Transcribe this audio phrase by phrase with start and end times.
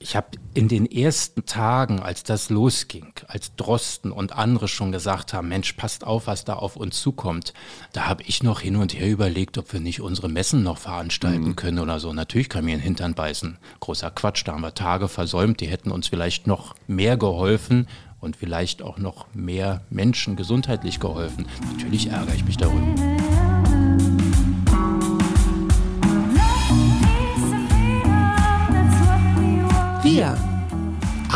[0.00, 5.32] ich habe in den ersten Tagen, als das losging, als Drosten und andere schon gesagt
[5.32, 7.52] haben, Mensch, passt auf, was da auf uns zukommt,
[7.92, 11.48] da habe ich noch hin und her überlegt, ob wir nicht unsere Messen noch veranstalten
[11.48, 11.56] mhm.
[11.56, 12.12] können oder so.
[12.12, 13.58] Natürlich kann mir in den Hintern beißen.
[13.80, 17.88] Großer Quatsch, da haben wir Tage versäumt, die hätten uns vielleicht noch mehr geholfen
[18.20, 21.46] und vielleicht auch noch mehr Menschen gesundheitlich geholfen.
[21.72, 23.57] Natürlich ärgere ich mich darüber.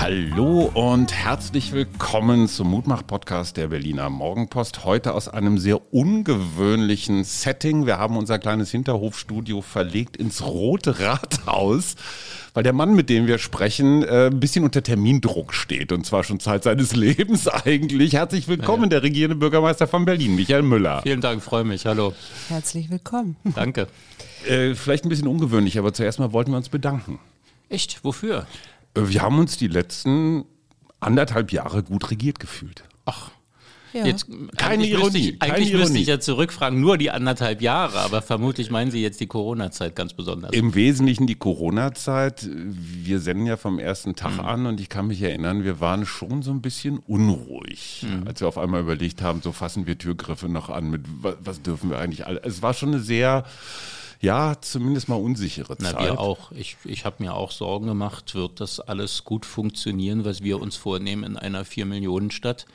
[0.00, 4.84] Hallo und herzlich willkommen zum Mutmach-Podcast der Berliner Morgenpost.
[4.84, 7.86] Heute aus einem sehr ungewöhnlichen Setting.
[7.86, 11.96] Wir haben unser kleines Hinterhofstudio verlegt ins Rote Rathaus
[12.58, 16.24] weil der Mann, mit dem wir sprechen, äh, ein bisschen unter Termindruck steht und zwar
[16.24, 18.14] schon Zeit seines Lebens eigentlich.
[18.14, 18.88] Herzlich willkommen, ja.
[18.88, 21.02] der regierende Bürgermeister von Berlin, Michael Müller.
[21.02, 21.86] Vielen Dank, freue mich.
[21.86, 22.14] Hallo.
[22.48, 23.36] Herzlich willkommen.
[23.54, 23.86] Danke.
[24.44, 27.20] Äh, vielleicht ein bisschen ungewöhnlich, aber zuerst mal wollten wir uns bedanken.
[27.68, 28.02] Echt?
[28.02, 28.46] Wofür?
[28.94, 30.44] Wir haben uns die letzten
[31.00, 32.84] anderthalb Jahre gut regiert gefühlt.
[33.04, 33.30] Ach,
[33.92, 34.04] ja.
[34.04, 35.30] Jetzt, keine Ironie.
[35.30, 39.00] Ich, eigentlich keine müsste ich ja zurückfragen, nur die anderthalb Jahre, aber vermutlich meinen Sie
[39.02, 40.52] jetzt die Corona-Zeit ganz besonders.
[40.52, 42.48] Im Wesentlichen die Corona-Zeit.
[42.50, 44.40] Wir senden ja vom ersten Tag mhm.
[44.40, 48.26] an und ich kann mich erinnern, wir waren schon so ein bisschen unruhig, mhm.
[48.26, 51.62] als wir auf einmal überlegt haben, so fassen wir Türgriffe noch an, mit was, was
[51.62, 52.42] dürfen wir eigentlich alle.
[52.44, 53.44] Es war schon eine sehr
[54.20, 55.94] ja, zumindest mal unsichere Zeit.
[55.96, 56.50] Na, wir auch.
[56.52, 60.76] Ich, ich habe mir auch Sorgen gemacht, wird das alles gut funktionieren, was wir uns
[60.76, 62.66] vornehmen in einer Vier-Millionen-Stadt?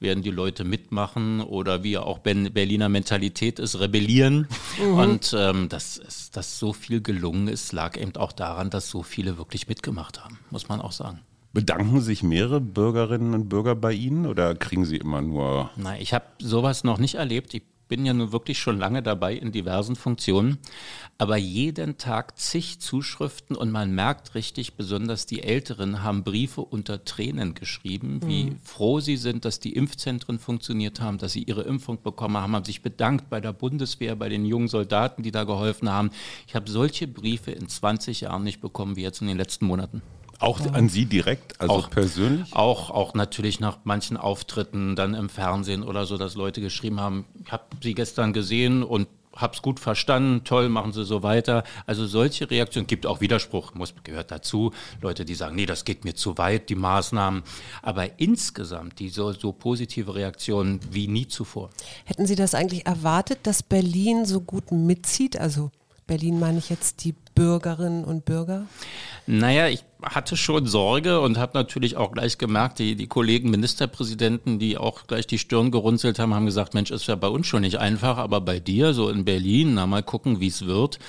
[0.00, 4.48] Werden die Leute mitmachen oder wie auch Berliner Mentalität ist, rebellieren?
[4.80, 4.94] Mhm.
[4.94, 9.38] Und ähm, dass, dass so viel gelungen ist, lag eben auch daran, dass so viele
[9.38, 11.20] wirklich mitgemacht haben, muss man auch sagen.
[11.52, 15.70] Bedanken sich mehrere Bürgerinnen und Bürger bei Ihnen oder kriegen Sie immer nur?
[15.76, 17.54] Nein, ich habe sowas noch nicht erlebt.
[17.54, 20.58] Ich bin ja nun wirklich schon lange dabei in diversen Funktionen,
[21.16, 27.04] aber jeden Tag zig Zuschriften und man merkt richtig, besonders die Älteren haben Briefe unter
[27.04, 28.60] Tränen geschrieben, wie mhm.
[28.62, 32.64] froh sie sind, dass die Impfzentren funktioniert haben, dass sie ihre Impfung bekommen haben, haben
[32.64, 36.10] sich bedankt bei der Bundeswehr, bei den jungen Soldaten, die da geholfen haben.
[36.46, 40.02] Ich habe solche Briefe in 20 Jahren nicht bekommen wie jetzt in den letzten Monaten.
[40.40, 42.54] Auch an Sie direkt, also auch, persönlich?
[42.54, 47.24] Auch, auch natürlich nach manchen Auftritten dann im Fernsehen oder so, dass Leute geschrieben haben,
[47.44, 51.64] ich habe Sie gestern gesehen und hab's gut verstanden, toll, machen Sie so weiter.
[51.86, 54.72] Also solche Reaktionen gibt auch Widerspruch, muss gehört dazu.
[55.00, 57.42] Leute, die sagen, nee, das geht mir zu weit, die Maßnahmen.
[57.82, 61.70] Aber insgesamt die so, so positive Reaktionen wie nie zuvor.
[62.04, 65.38] Hätten Sie das eigentlich erwartet, dass Berlin so gut mitzieht?
[65.38, 65.70] Also
[66.06, 68.66] Berlin meine ich jetzt die Bürgerinnen und Bürger?
[69.26, 74.58] Naja, ich hatte schon Sorge und habe natürlich auch gleich gemerkt, die, die Kollegen Ministerpräsidenten,
[74.58, 77.62] die auch gleich die Stirn gerunzelt haben, haben gesagt, Mensch, ist ja bei uns schon
[77.62, 81.00] nicht einfach, aber bei dir, so in Berlin, na mal gucken, wie es wird.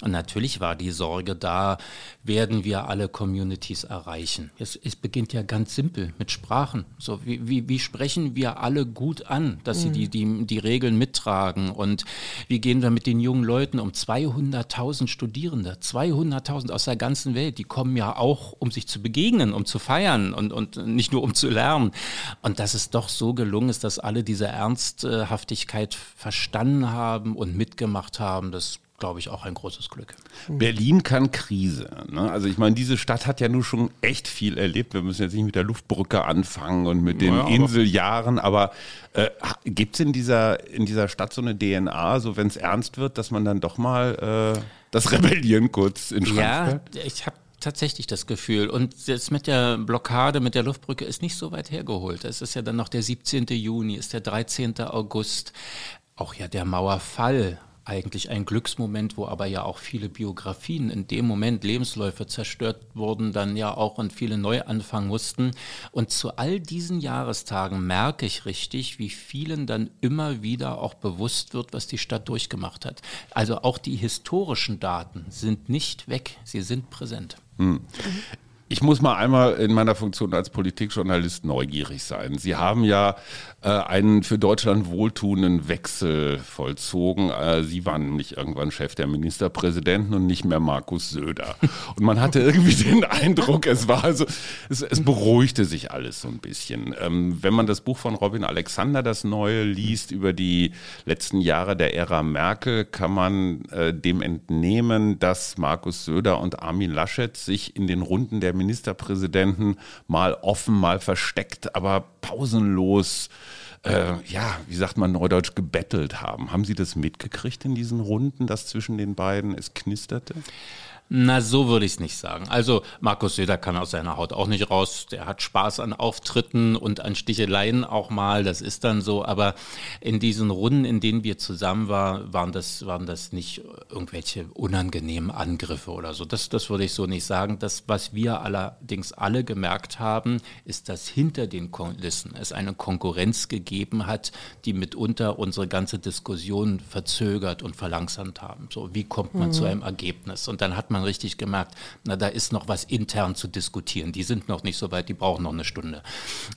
[0.00, 1.76] Und natürlich war die Sorge da,
[2.22, 4.50] werden wir alle Communities erreichen.
[4.58, 6.84] Es, es beginnt ja ganz simpel mit Sprachen.
[6.98, 10.46] So, wie, wie, wie sprechen wir alle gut an, dass sie die, mhm.
[10.46, 12.04] die, die Regeln mittragen und
[12.46, 17.58] wie gehen wir mit den jungen Leuten um 200.000 Studierende, 200.000 aus der ganzen Welt,
[17.58, 21.12] die kommen ja auch auch um sich zu begegnen, um zu feiern und, und nicht
[21.12, 21.92] nur um zu lernen.
[22.42, 28.20] Und dass es doch so gelungen ist, dass alle diese Ernsthaftigkeit verstanden haben und mitgemacht
[28.20, 30.16] haben, das glaube ich, auch ein großes Glück.
[30.48, 31.88] Berlin kann Krise.
[32.10, 32.28] Ne?
[32.32, 34.92] Also ich meine, diese Stadt hat ja nun schon echt viel erlebt.
[34.92, 38.72] Wir müssen jetzt nicht mit der Luftbrücke anfangen und mit den ja, Inseljahren, aber
[39.12, 39.28] äh,
[39.64, 43.18] gibt es in dieser, in dieser Stadt so eine DNA, so wenn es ernst wird,
[43.18, 44.60] dass man dann doch mal äh,
[44.90, 47.06] das Rebellieren kurz in Schrank Ja, fällt?
[47.06, 48.68] ich habe tatsächlich das Gefühl.
[48.68, 52.24] Und jetzt mit der Blockade, mit der Luftbrücke ist nicht so weit hergeholt.
[52.24, 53.46] Es ist ja dann noch der 17.
[53.48, 54.80] Juni, ist der 13.
[54.80, 55.52] August.
[56.16, 57.58] Auch ja der Mauerfall
[57.88, 63.32] eigentlich ein Glücksmoment, wo aber ja auch viele Biografien in dem Moment, Lebensläufe zerstört wurden,
[63.32, 65.52] dann ja auch und viele neu anfangen mussten.
[65.90, 71.54] Und zu all diesen Jahrestagen merke ich richtig, wie vielen dann immer wieder auch bewusst
[71.54, 73.00] wird, was die Stadt durchgemacht hat.
[73.30, 77.38] Also auch die historischen Daten sind nicht weg, sie sind präsent.
[77.58, 77.80] Hm.
[78.70, 82.36] Ich muss mal einmal in meiner Funktion als Politikjournalist neugierig sein.
[82.36, 83.16] Sie haben ja
[83.62, 87.30] äh, einen für Deutschland wohltuenden Wechsel vollzogen.
[87.30, 91.56] Äh, Sie waren nämlich irgendwann Chef der Ministerpräsidenten und nicht mehr Markus Söder.
[91.96, 94.26] Und man hatte irgendwie den Eindruck, es war also,
[94.68, 96.94] es, es beruhigte sich alles so ein bisschen.
[97.00, 100.72] Ähm, wenn man das Buch von Robin Alexander, das neue, liest über die
[101.06, 106.90] letzten Jahre der Ära Merkel, kann man äh, dem entnehmen, dass Markus Söder und Armin
[106.90, 113.30] Laschet sich in den Runden der Ministerpräsidenten mal offen, mal versteckt, aber pausenlos
[113.84, 116.52] äh, ja, wie sagt man neudeutsch, gebettelt haben.
[116.52, 120.34] Haben Sie das mitgekriegt in diesen Runden, dass zwischen den beiden es knisterte?
[121.10, 122.48] Na, so würde ich es nicht sagen.
[122.48, 125.06] Also Markus Söder kann aus seiner Haut auch nicht raus.
[125.10, 128.44] Der hat Spaß an Auftritten und an Sticheleien auch mal.
[128.44, 129.24] Das ist dann so.
[129.24, 129.54] Aber
[130.02, 135.30] in diesen Runden, in denen wir zusammen waren, waren das, waren das nicht irgendwelche unangenehmen
[135.30, 136.26] Angriffe oder so.
[136.26, 137.58] Das, das würde ich so nicht sagen.
[137.58, 143.48] Das, was wir allerdings alle gemerkt haben, ist, dass hinter den Kulissen es eine Konkurrenz
[143.48, 144.30] gegeben hat,
[144.66, 148.68] die mitunter unsere ganze Diskussion verzögert und verlangsamt haben.
[148.70, 149.52] So, wie kommt man mhm.
[149.52, 150.48] zu einem Ergebnis?
[150.48, 151.74] Und dann hat man man richtig gemerkt,
[152.04, 154.12] na, da ist noch was intern zu diskutieren.
[154.12, 156.02] Die sind noch nicht so weit, die brauchen noch eine Stunde.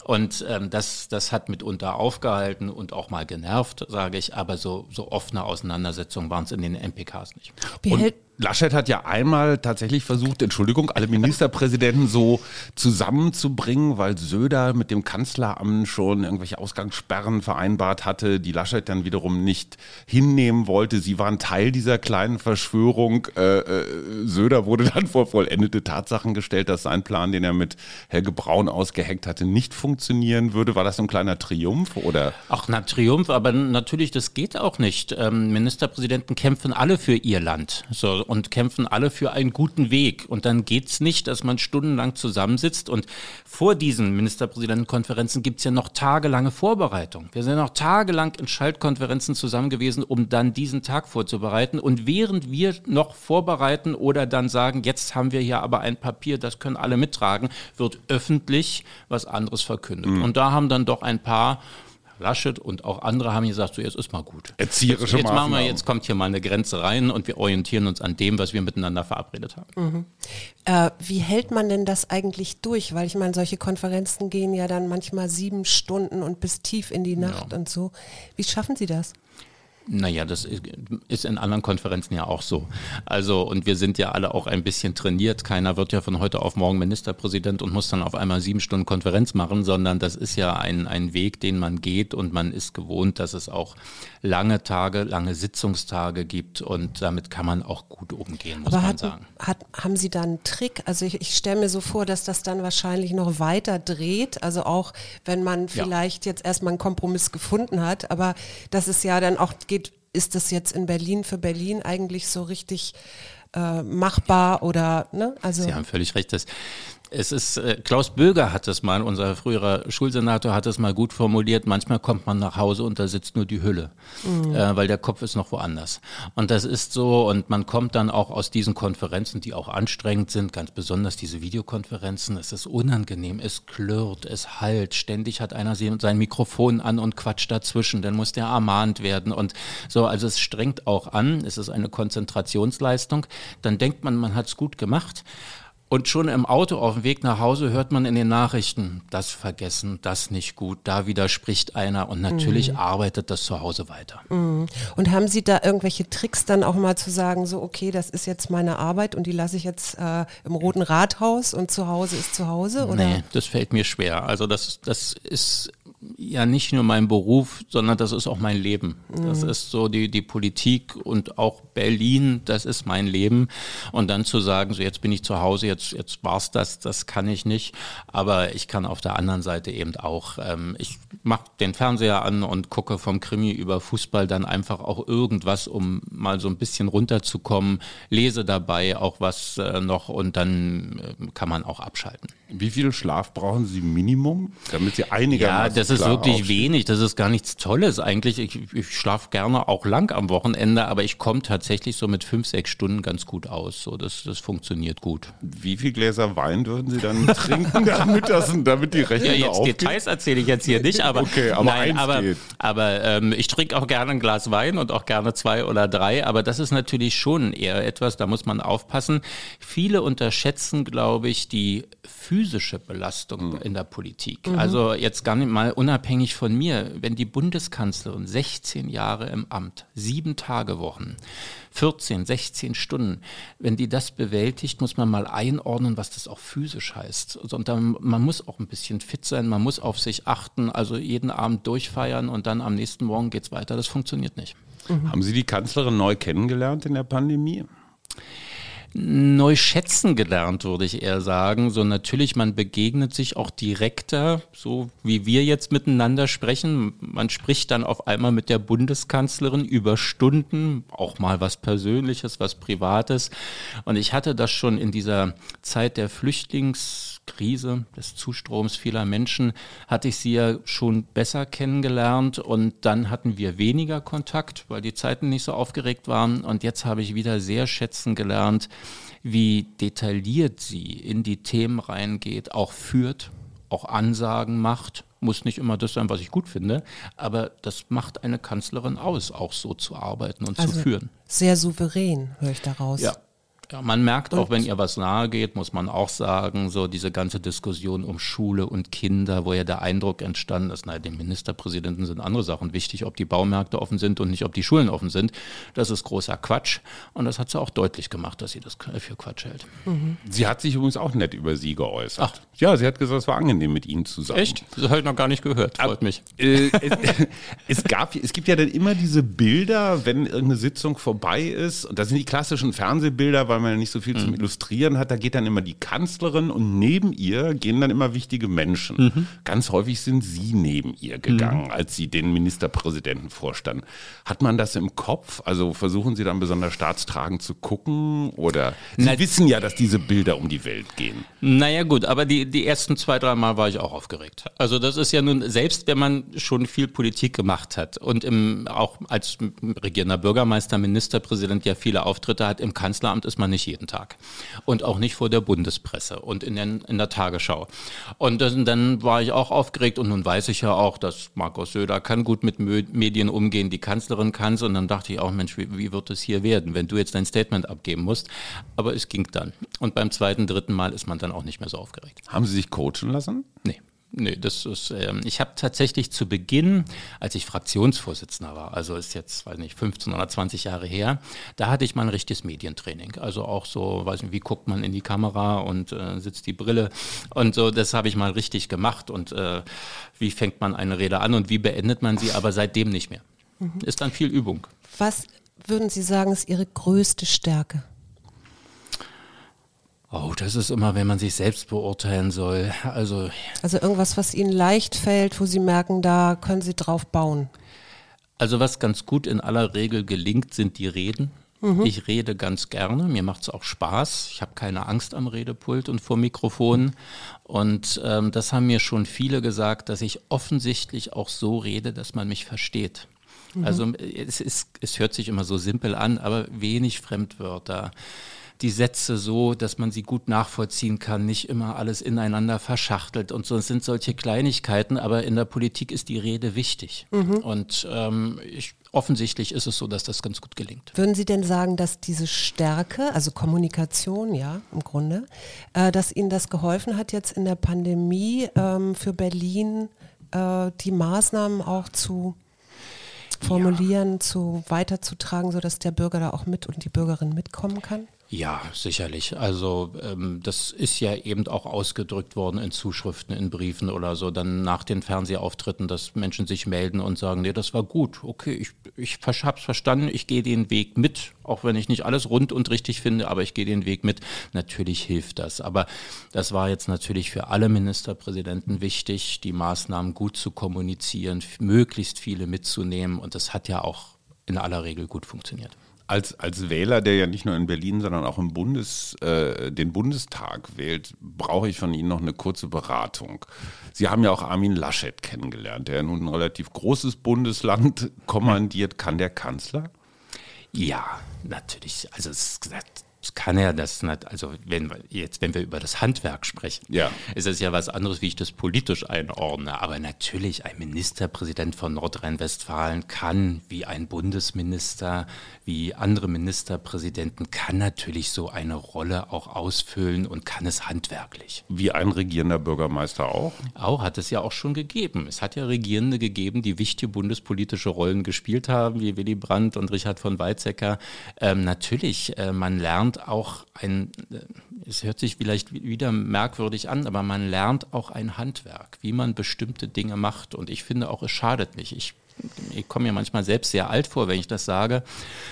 [0.04, 4.88] Und ähm, das, das hat mitunter aufgehalten und auch mal genervt, sage ich, aber so,
[4.92, 7.54] so offene Auseinandersetzungen waren es in den MPKs nicht.
[7.82, 12.40] Wie hält, Laschet hat ja einmal tatsächlich versucht, Entschuldigung, alle Ministerpräsidenten so
[12.76, 19.44] zusammenzubringen, weil Söder mit dem Kanzleramt schon irgendwelche Ausgangssperren vereinbart hatte, die Laschet dann wiederum
[19.44, 19.78] nicht
[20.08, 21.00] hinnehmen wollte.
[21.00, 23.28] Sie waren Teil dieser kleinen Verschwörung.
[23.36, 23.86] Äh, äh,
[24.26, 27.76] Söder wurde dann vor vollendete Tatsachen gestellt, dass sein Plan, den er mit
[28.08, 30.74] Helge Braun ausgeheckt hatte, nicht funktionieren würde.
[30.74, 32.34] War das ein kleiner Triumph oder?
[32.50, 35.16] Ach, na Triumph, aber natürlich, das geht auch nicht.
[35.18, 37.84] Ähm, Ministerpräsidenten kämpfen alle für ihr Land.
[37.92, 40.24] So und kämpfen alle für einen guten Weg.
[40.30, 42.90] Und dann geht es nicht, dass man stundenlang zusammensitzt.
[42.90, 43.06] Und
[43.44, 47.28] vor diesen Ministerpräsidentenkonferenzen gibt es ja noch tagelange Vorbereitung.
[47.34, 51.78] Wir sind noch tagelang in Schaltkonferenzen zusammen gewesen, um dann diesen Tag vorzubereiten.
[51.78, 56.38] Und während wir noch vorbereiten oder dann sagen, jetzt haben wir hier aber ein Papier,
[56.38, 60.10] das können alle mittragen, wird öffentlich was anderes verkündet.
[60.10, 60.24] Mhm.
[60.24, 61.62] Und da haben dann doch ein paar
[62.22, 64.54] Laschet und auch andere haben gesagt, so jetzt ist mal gut.
[64.58, 67.88] Erzieherische jetzt, jetzt machen wir, jetzt kommt hier mal eine Grenze rein und wir orientieren
[67.88, 69.68] uns an dem, was wir miteinander verabredet haben.
[69.76, 70.06] Mhm.
[70.66, 72.94] Äh, wie hält man denn das eigentlich durch?
[72.94, 77.04] Weil ich meine, solche Konferenzen gehen ja dann manchmal sieben Stunden und bis tief in
[77.04, 77.58] die Nacht ja.
[77.58, 77.92] und so.
[78.36, 79.14] Wie schaffen Sie das?
[79.88, 80.48] Naja, das
[81.08, 82.68] ist in anderen Konferenzen ja auch so.
[83.06, 85.44] Also, und wir sind ja alle auch ein bisschen trainiert.
[85.44, 88.86] Keiner wird ja von heute auf morgen Ministerpräsident und muss dann auf einmal sieben Stunden
[88.86, 92.74] Konferenz machen, sondern das ist ja ein, ein Weg, den man geht und man ist
[92.74, 93.76] gewohnt, dass es auch
[94.22, 98.88] lange Tage, lange Sitzungstage gibt und damit kann man auch gut umgehen, muss Aber man
[98.92, 99.26] hat, sagen.
[99.40, 100.84] Hat, haben Sie da einen Trick?
[100.86, 104.44] Also ich, ich stelle mir so vor, dass das dann wahrscheinlich noch weiter dreht.
[104.44, 104.94] Also auch
[105.26, 106.32] wenn man vielleicht ja.
[106.32, 108.36] jetzt erstmal einen Kompromiss gefunden hat, aber
[108.70, 109.54] dass es ja dann auch
[110.14, 112.94] ist das jetzt in Berlin für Berlin eigentlich so richtig
[113.54, 115.36] äh, machbar oder ne?
[115.42, 116.34] Also Sie haben völlig recht.
[116.34, 116.46] Das,
[117.14, 121.12] es ist, äh, Klaus Böger hat es mal, unser früherer Schulsenator hat es mal gut
[121.12, 123.92] formuliert, manchmal kommt man nach Hause und da sitzt nur die Hülle,
[124.24, 124.56] mhm.
[124.56, 126.00] äh, weil der Kopf ist noch woanders.
[126.36, 130.32] Und das ist so und man kommt dann auch aus diesen Konferenzen, die auch anstrengend
[130.32, 135.76] sind, ganz besonders diese Videokonferenzen, es ist unangenehm, es klirrt, es halt, ständig hat einer
[135.76, 139.54] sein Mikrofon an und quatscht dazwischen, dann muss der ermahnt werden und
[139.90, 143.26] so, also es strengt auch an, es ist eine Konzentrationsleistung,
[143.62, 145.26] dann denkt man, man hat es gut gemacht
[145.92, 149.30] und schon im Auto auf dem Weg nach Hause hört man in den Nachrichten, das
[149.30, 152.78] vergessen, das nicht gut, da widerspricht einer und natürlich mhm.
[152.78, 154.22] arbeitet das zu Hause weiter.
[154.30, 154.68] Mhm.
[154.96, 158.26] Und haben Sie da irgendwelche Tricks dann auch mal zu sagen, so okay, das ist
[158.26, 162.16] jetzt meine Arbeit und die lasse ich jetzt äh, im Roten Rathaus und zu Hause
[162.16, 162.86] ist zu Hause?
[162.86, 162.96] Oder?
[162.96, 164.24] Nee, das fällt mir schwer.
[164.24, 165.74] Also das, das ist
[166.18, 168.96] ja nicht nur mein Beruf, sondern das ist auch mein Leben.
[169.10, 169.26] Mhm.
[169.26, 173.48] Das ist so die, die Politik und auch Berlin, das ist mein Leben.
[173.92, 177.06] Und dann zu sagen, so jetzt bin ich zu Hause, jetzt, jetzt war's das, das
[177.06, 177.76] kann ich nicht.
[178.08, 182.44] Aber ich kann auf der anderen Seite eben auch, ähm, ich mache den Fernseher an
[182.44, 186.88] und gucke vom Krimi über Fußball dann einfach auch irgendwas, um mal so ein bisschen
[186.88, 192.30] runterzukommen, lese dabei auch was äh, noch und dann äh, kann man auch abschalten.
[192.50, 196.74] Wie viel Schlaf brauchen Sie Minimum, damit Sie einigermaßen Ja, das ist wirklich aufstehen?
[196.74, 196.86] wenig.
[196.86, 198.40] Das ist gar nichts Tolles eigentlich.
[198.40, 202.48] Ich, ich schlafe gerne auch lang am Wochenende, aber ich komme tatsächlich so mit fünf,
[202.48, 203.84] sechs Stunden ganz gut aus.
[203.84, 205.34] So, das, das funktioniert gut.
[205.42, 209.58] Wie viel Gläser Wein würden Sie dann trinken, damit, das, damit die Rechnung Ja, jetzt
[209.58, 209.82] aufgeht?
[209.82, 212.22] Details erzähle ich jetzt hier nicht, aber, okay, aber, nein, aber,
[212.58, 216.26] aber ähm, ich trinke auch gerne ein Glas Wein und auch gerne zwei oder drei.
[216.26, 219.22] Aber das ist natürlich schon eher etwas, da muss man aufpassen.
[219.60, 223.62] Viele unterschätzen, glaube ich, die physische Belastung mhm.
[223.62, 224.48] in der Politik.
[224.48, 224.60] Mhm.
[224.60, 229.88] Also jetzt gar nicht mal unabhängig von mir, wenn die Bundeskanzlerin 16 Jahre im Amt,
[229.96, 231.16] sieben Tage Wochen,
[231.72, 233.22] 14, 16 Stunden,
[233.58, 237.38] wenn die das bewältigt, muss man mal einordnen, was das auch physisch heißt.
[237.38, 240.98] Und dann, man muss auch ein bisschen fit sein, man muss auf sich achten, also
[240.98, 243.76] jeden Abend durchfeiern und dann am nächsten Morgen geht es weiter.
[243.76, 244.56] Das funktioniert nicht.
[244.88, 245.12] Mhm.
[245.12, 247.66] Haben Sie die Kanzlerin neu kennengelernt in der Pandemie?
[248.94, 251.70] Neu schätzen gelernt, würde ich eher sagen.
[251.70, 256.94] So natürlich, man begegnet sich auch direkter, so wie wir jetzt miteinander sprechen.
[257.00, 262.56] Man spricht dann auf einmal mit der Bundeskanzlerin über Stunden, auch mal was Persönliches, was
[262.56, 263.32] Privates.
[263.86, 266.10] Und ich hatte das schon in dieser Zeit der
[267.32, 269.54] Flüchtlingskrise, des Zustroms vieler Menschen,
[269.88, 274.94] hatte ich sie ja schon besser kennengelernt und dann hatten wir weniger Kontakt, weil die
[274.94, 276.42] Zeiten nicht so aufgeregt waren.
[276.42, 278.70] Und jetzt habe ich wieder sehr schätzen gelernt,
[279.24, 283.32] wie detailliert sie in die Themen reingeht, auch führt,
[283.70, 285.06] auch Ansagen macht.
[285.20, 286.84] Muss nicht immer das sein, was ich gut finde,
[287.16, 291.10] aber das macht eine Kanzlerin aus, auch so zu arbeiten und also zu führen.
[291.26, 293.02] Sehr souverän, höre ich daraus.
[293.02, 293.16] Ja,
[293.72, 297.12] ja, man merkt auch, wenn ihr was nahe geht, muss man auch sagen, so diese
[297.12, 302.06] ganze Diskussion um Schule und Kinder, wo ja der Eindruck entstanden ist, naja, dem Ministerpräsidenten
[302.06, 305.10] sind andere Sachen wichtig, ob die Baumärkte offen sind und nicht, ob die Schulen offen
[305.10, 305.32] sind.
[305.74, 306.80] Das ist großer Quatsch.
[307.14, 309.66] Und das hat sie auch deutlich gemacht, dass sie das für Quatsch hält.
[309.86, 310.18] Mhm.
[310.30, 312.34] Sie hat sich übrigens auch nett über Sie geäußert.
[312.36, 312.42] Ach.
[312.58, 314.40] Ja, sie hat gesagt, es war angenehm mit Ihnen zusammen.
[314.40, 314.66] Echt?
[314.76, 315.78] Das habe ich noch gar nicht gehört.
[315.78, 316.22] Freut Ab, mich.
[316.38, 317.28] Äh, es,
[317.68, 321.86] es, gab, es gibt ja dann immer diese Bilder, wenn irgendeine Sitzung vorbei ist.
[321.86, 324.20] Und das sind die klassischen Fernsehbilder, weil man ja nicht so viel mhm.
[324.20, 328.14] zum Illustrieren hat, da geht dann immer die Kanzlerin und neben ihr gehen dann immer
[328.14, 328.98] wichtige Menschen.
[328.98, 329.28] Mhm.
[329.44, 331.72] Ganz häufig sind Sie neben ihr gegangen, mhm.
[331.72, 333.84] als Sie den Ministerpräsidenten vorstanden.
[334.26, 335.42] Hat man das im Kopf?
[335.46, 340.00] Also versuchen Sie dann besonders staatstragend zu gucken oder Sie Na, wissen ja, dass diese
[340.00, 341.26] Bilder um die Welt gehen.
[341.42, 344.46] Naja gut, aber die, die ersten zwei, drei Mal war ich auch aufgeregt.
[344.58, 348.68] Also das ist ja nun, selbst wenn man schon viel Politik gemacht hat und im,
[348.68, 349.38] auch als
[349.84, 354.18] regierender Bürgermeister, Ministerpräsident ja viele Auftritte hat, im Kanzleramt ist man nicht jeden Tag.
[354.66, 357.68] Und auch nicht vor der Bundespresse und in, den, in der Tagesschau.
[358.18, 361.74] Und dann, dann war ich auch aufgeregt und nun weiß ich ja auch, dass Markus
[361.74, 364.64] Söder kann gut mit Medien umgehen, die Kanzlerin kann es.
[364.64, 367.14] Und dann dachte ich auch, Mensch, wie, wie wird es hier werden, wenn du jetzt
[367.14, 368.30] dein Statement abgeben musst?
[368.76, 369.54] Aber es ging dann.
[369.80, 372.22] Und beim zweiten, dritten Mal ist man dann auch nicht mehr so aufgeregt.
[372.28, 373.46] Haben Sie sich coachen lassen?
[373.64, 373.82] Nee.
[374.14, 376.84] Nee, das ist, ähm, ich habe tatsächlich zu Beginn,
[377.22, 381.20] als ich Fraktionsvorsitzender war, also ist jetzt, weiß nicht, 15 oder 20 Jahre her,
[381.56, 383.18] da hatte ich mal ein richtiges Medientraining.
[383.20, 386.52] Also auch so, weiß nicht, wie guckt man in die Kamera und äh, sitzt die
[386.52, 386.90] Brille
[387.34, 389.62] und so, das habe ich mal richtig gemacht und äh,
[390.20, 393.22] wie fängt man eine Rede an und wie beendet man sie, aber seitdem nicht mehr.
[393.60, 393.80] Mhm.
[393.86, 394.68] Ist dann viel Übung.
[394.98, 395.24] Was
[395.68, 397.84] würden Sie sagen, ist Ihre größte Stärke?
[400.14, 402.74] Oh, das ist immer, wenn man sich selbst beurteilen soll.
[402.84, 403.30] Also,
[403.62, 407.50] also irgendwas, was Ihnen leicht fällt, wo Sie merken, da können Sie drauf bauen.
[408.38, 411.32] Also was ganz gut in aller Regel gelingt, sind die Reden.
[411.62, 411.86] Mhm.
[411.86, 414.30] Ich rede ganz gerne, mir macht es auch Spaß.
[414.32, 416.92] Ich habe keine Angst am Redepult und vor Mikrofon.
[417.44, 422.16] Und ähm, das haben mir schon viele gesagt, dass ich offensichtlich auch so rede, dass
[422.16, 423.08] man mich versteht.
[423.54, 423.64] Mhm.
[423.64, 427.92] Also es, ist, es hört sich immer so simpel an, aber wenig Fremdwörter
[428.62, 433.46] die Sätze so, dass man sie gut nachvollziehen kann, nicht immer alles ineinander verschachtelt und
[433.46, 433.58] so.
[433.58, 437.08] Es sind solche Kleinigkeiten, aber in der Politik ist die Rede wichtig.
[437.12, 437.38] Mhm.
[437.38, 440.92] Und ähm, ich, offensichtlich ist es so, dass das ganz gut gelingt.
[440.96, 445.26] Würden Sie denn sagen, dass diese Stärke, also Kommunikation, ja, im Grunde,
[445.74, 449.90] äh, dass Ihnen das geholfen hat, jetzt in der Pandemie ähm, für Berlin
[450.32, 452.36] äh, die Maßnahmen auch zu
[453.42, 454.20] formulieren, ja.
[454.20, 458.08] zu weiterzutragen, sodass der Bürger da auch mit und die Bürgerin mitkommen kann?
[458.34, 459.38] Ja, sicherlich.
[459.38, 464.32] Also ähm, das ist ja eben auch ausgedrückt worden in Zuschriften, in Briefen oder so,
[464.32, 468.54] dann nach den Fernsehauftritten, dass Menschen sich melden und sagen, nee, das war gut, okay,
[468.54, 472.54] ich, ich hab's verstanden, ich gehe den Weg mit, auch wenn ich nicht alles rund
[472.54, 474.22] und richtig finde, aber ich gehe den Weg mit.
[474.54, 475.60] Natürlich hilft das.
[475.60, 475.86] Aber
[476.32, 482.48] das war jetzt natürlich für alle Ministerpräsidenten wichtig, die Maßnahmen gut zu kommunizieren, möglichst viele
[482.48, 485.76] mitzunehmen und das hat ja auch in aller Regel gut funktioniert
[486.12, 489.94] als, als Wähler, der ja nicht nur in Berlin, sondern auch im Bundes, äh, den
[489.94, 493.46] Bundestag wählt, brauche ich von Ihnen noch eine kurze Beratung.
[493.94, 498.98] Sie haben ja auch Armin Laschet kennengelernt, der nun ein relativ großes Bundesland kommandiert.
[498.98, 499.86] Kann der Kanzler?
[500.74, 501.06] Ja,
[501.44, 502.10] natürlich.
[502.12, 502.60] Also es,
[503.36, 507.12] kann er das nicht, also wenn wir jetzt, wenn wir über das Handwerk sprechen, ja.
[507.36, 509.82] ist es ja was anderes, wie ich das politisch einordne.
[509.82, 515.28] Aber natürlich, ein Ministerpräsident von Nordrhein-Westfalen kann, wie ein Bundesminister,
[515.66, 521.64] wie andere Ministerpräsidenten, kann natürlich so eine Rolle auch ausfüllen und kann es handwerklich.
[521.70, 523.54] Wie ein regierender Bürgermeister auch?
[523.76, 525.28] Auch, hat es ja auch schon gegeben.
[525.28, 529.92] Es hat ja Regierende gegeben, die wichtige bundespolitische Rollen gespielt haben, wie Willy Brandt und
[529.92, 530.98] Richard von Weizsäcker.
[531.40, 534.40] Ähm, natürlich, äh, man lernt lernt auch ein, äh,
[534.86, 539.34] es hört sich vielleicht wieder merkwürdig an, aber man lernt auch ein Handwerk, wie man
[539.34, 540.56] bestimmte Dinge macht.
[540.56, 541.96] Und ich finde auch, es schadet nicht.
[541.96, 542.14] Ich
[542.72, 545.04] ich komme mir manchmal selbst sehr alt vor, wenn ich das sage,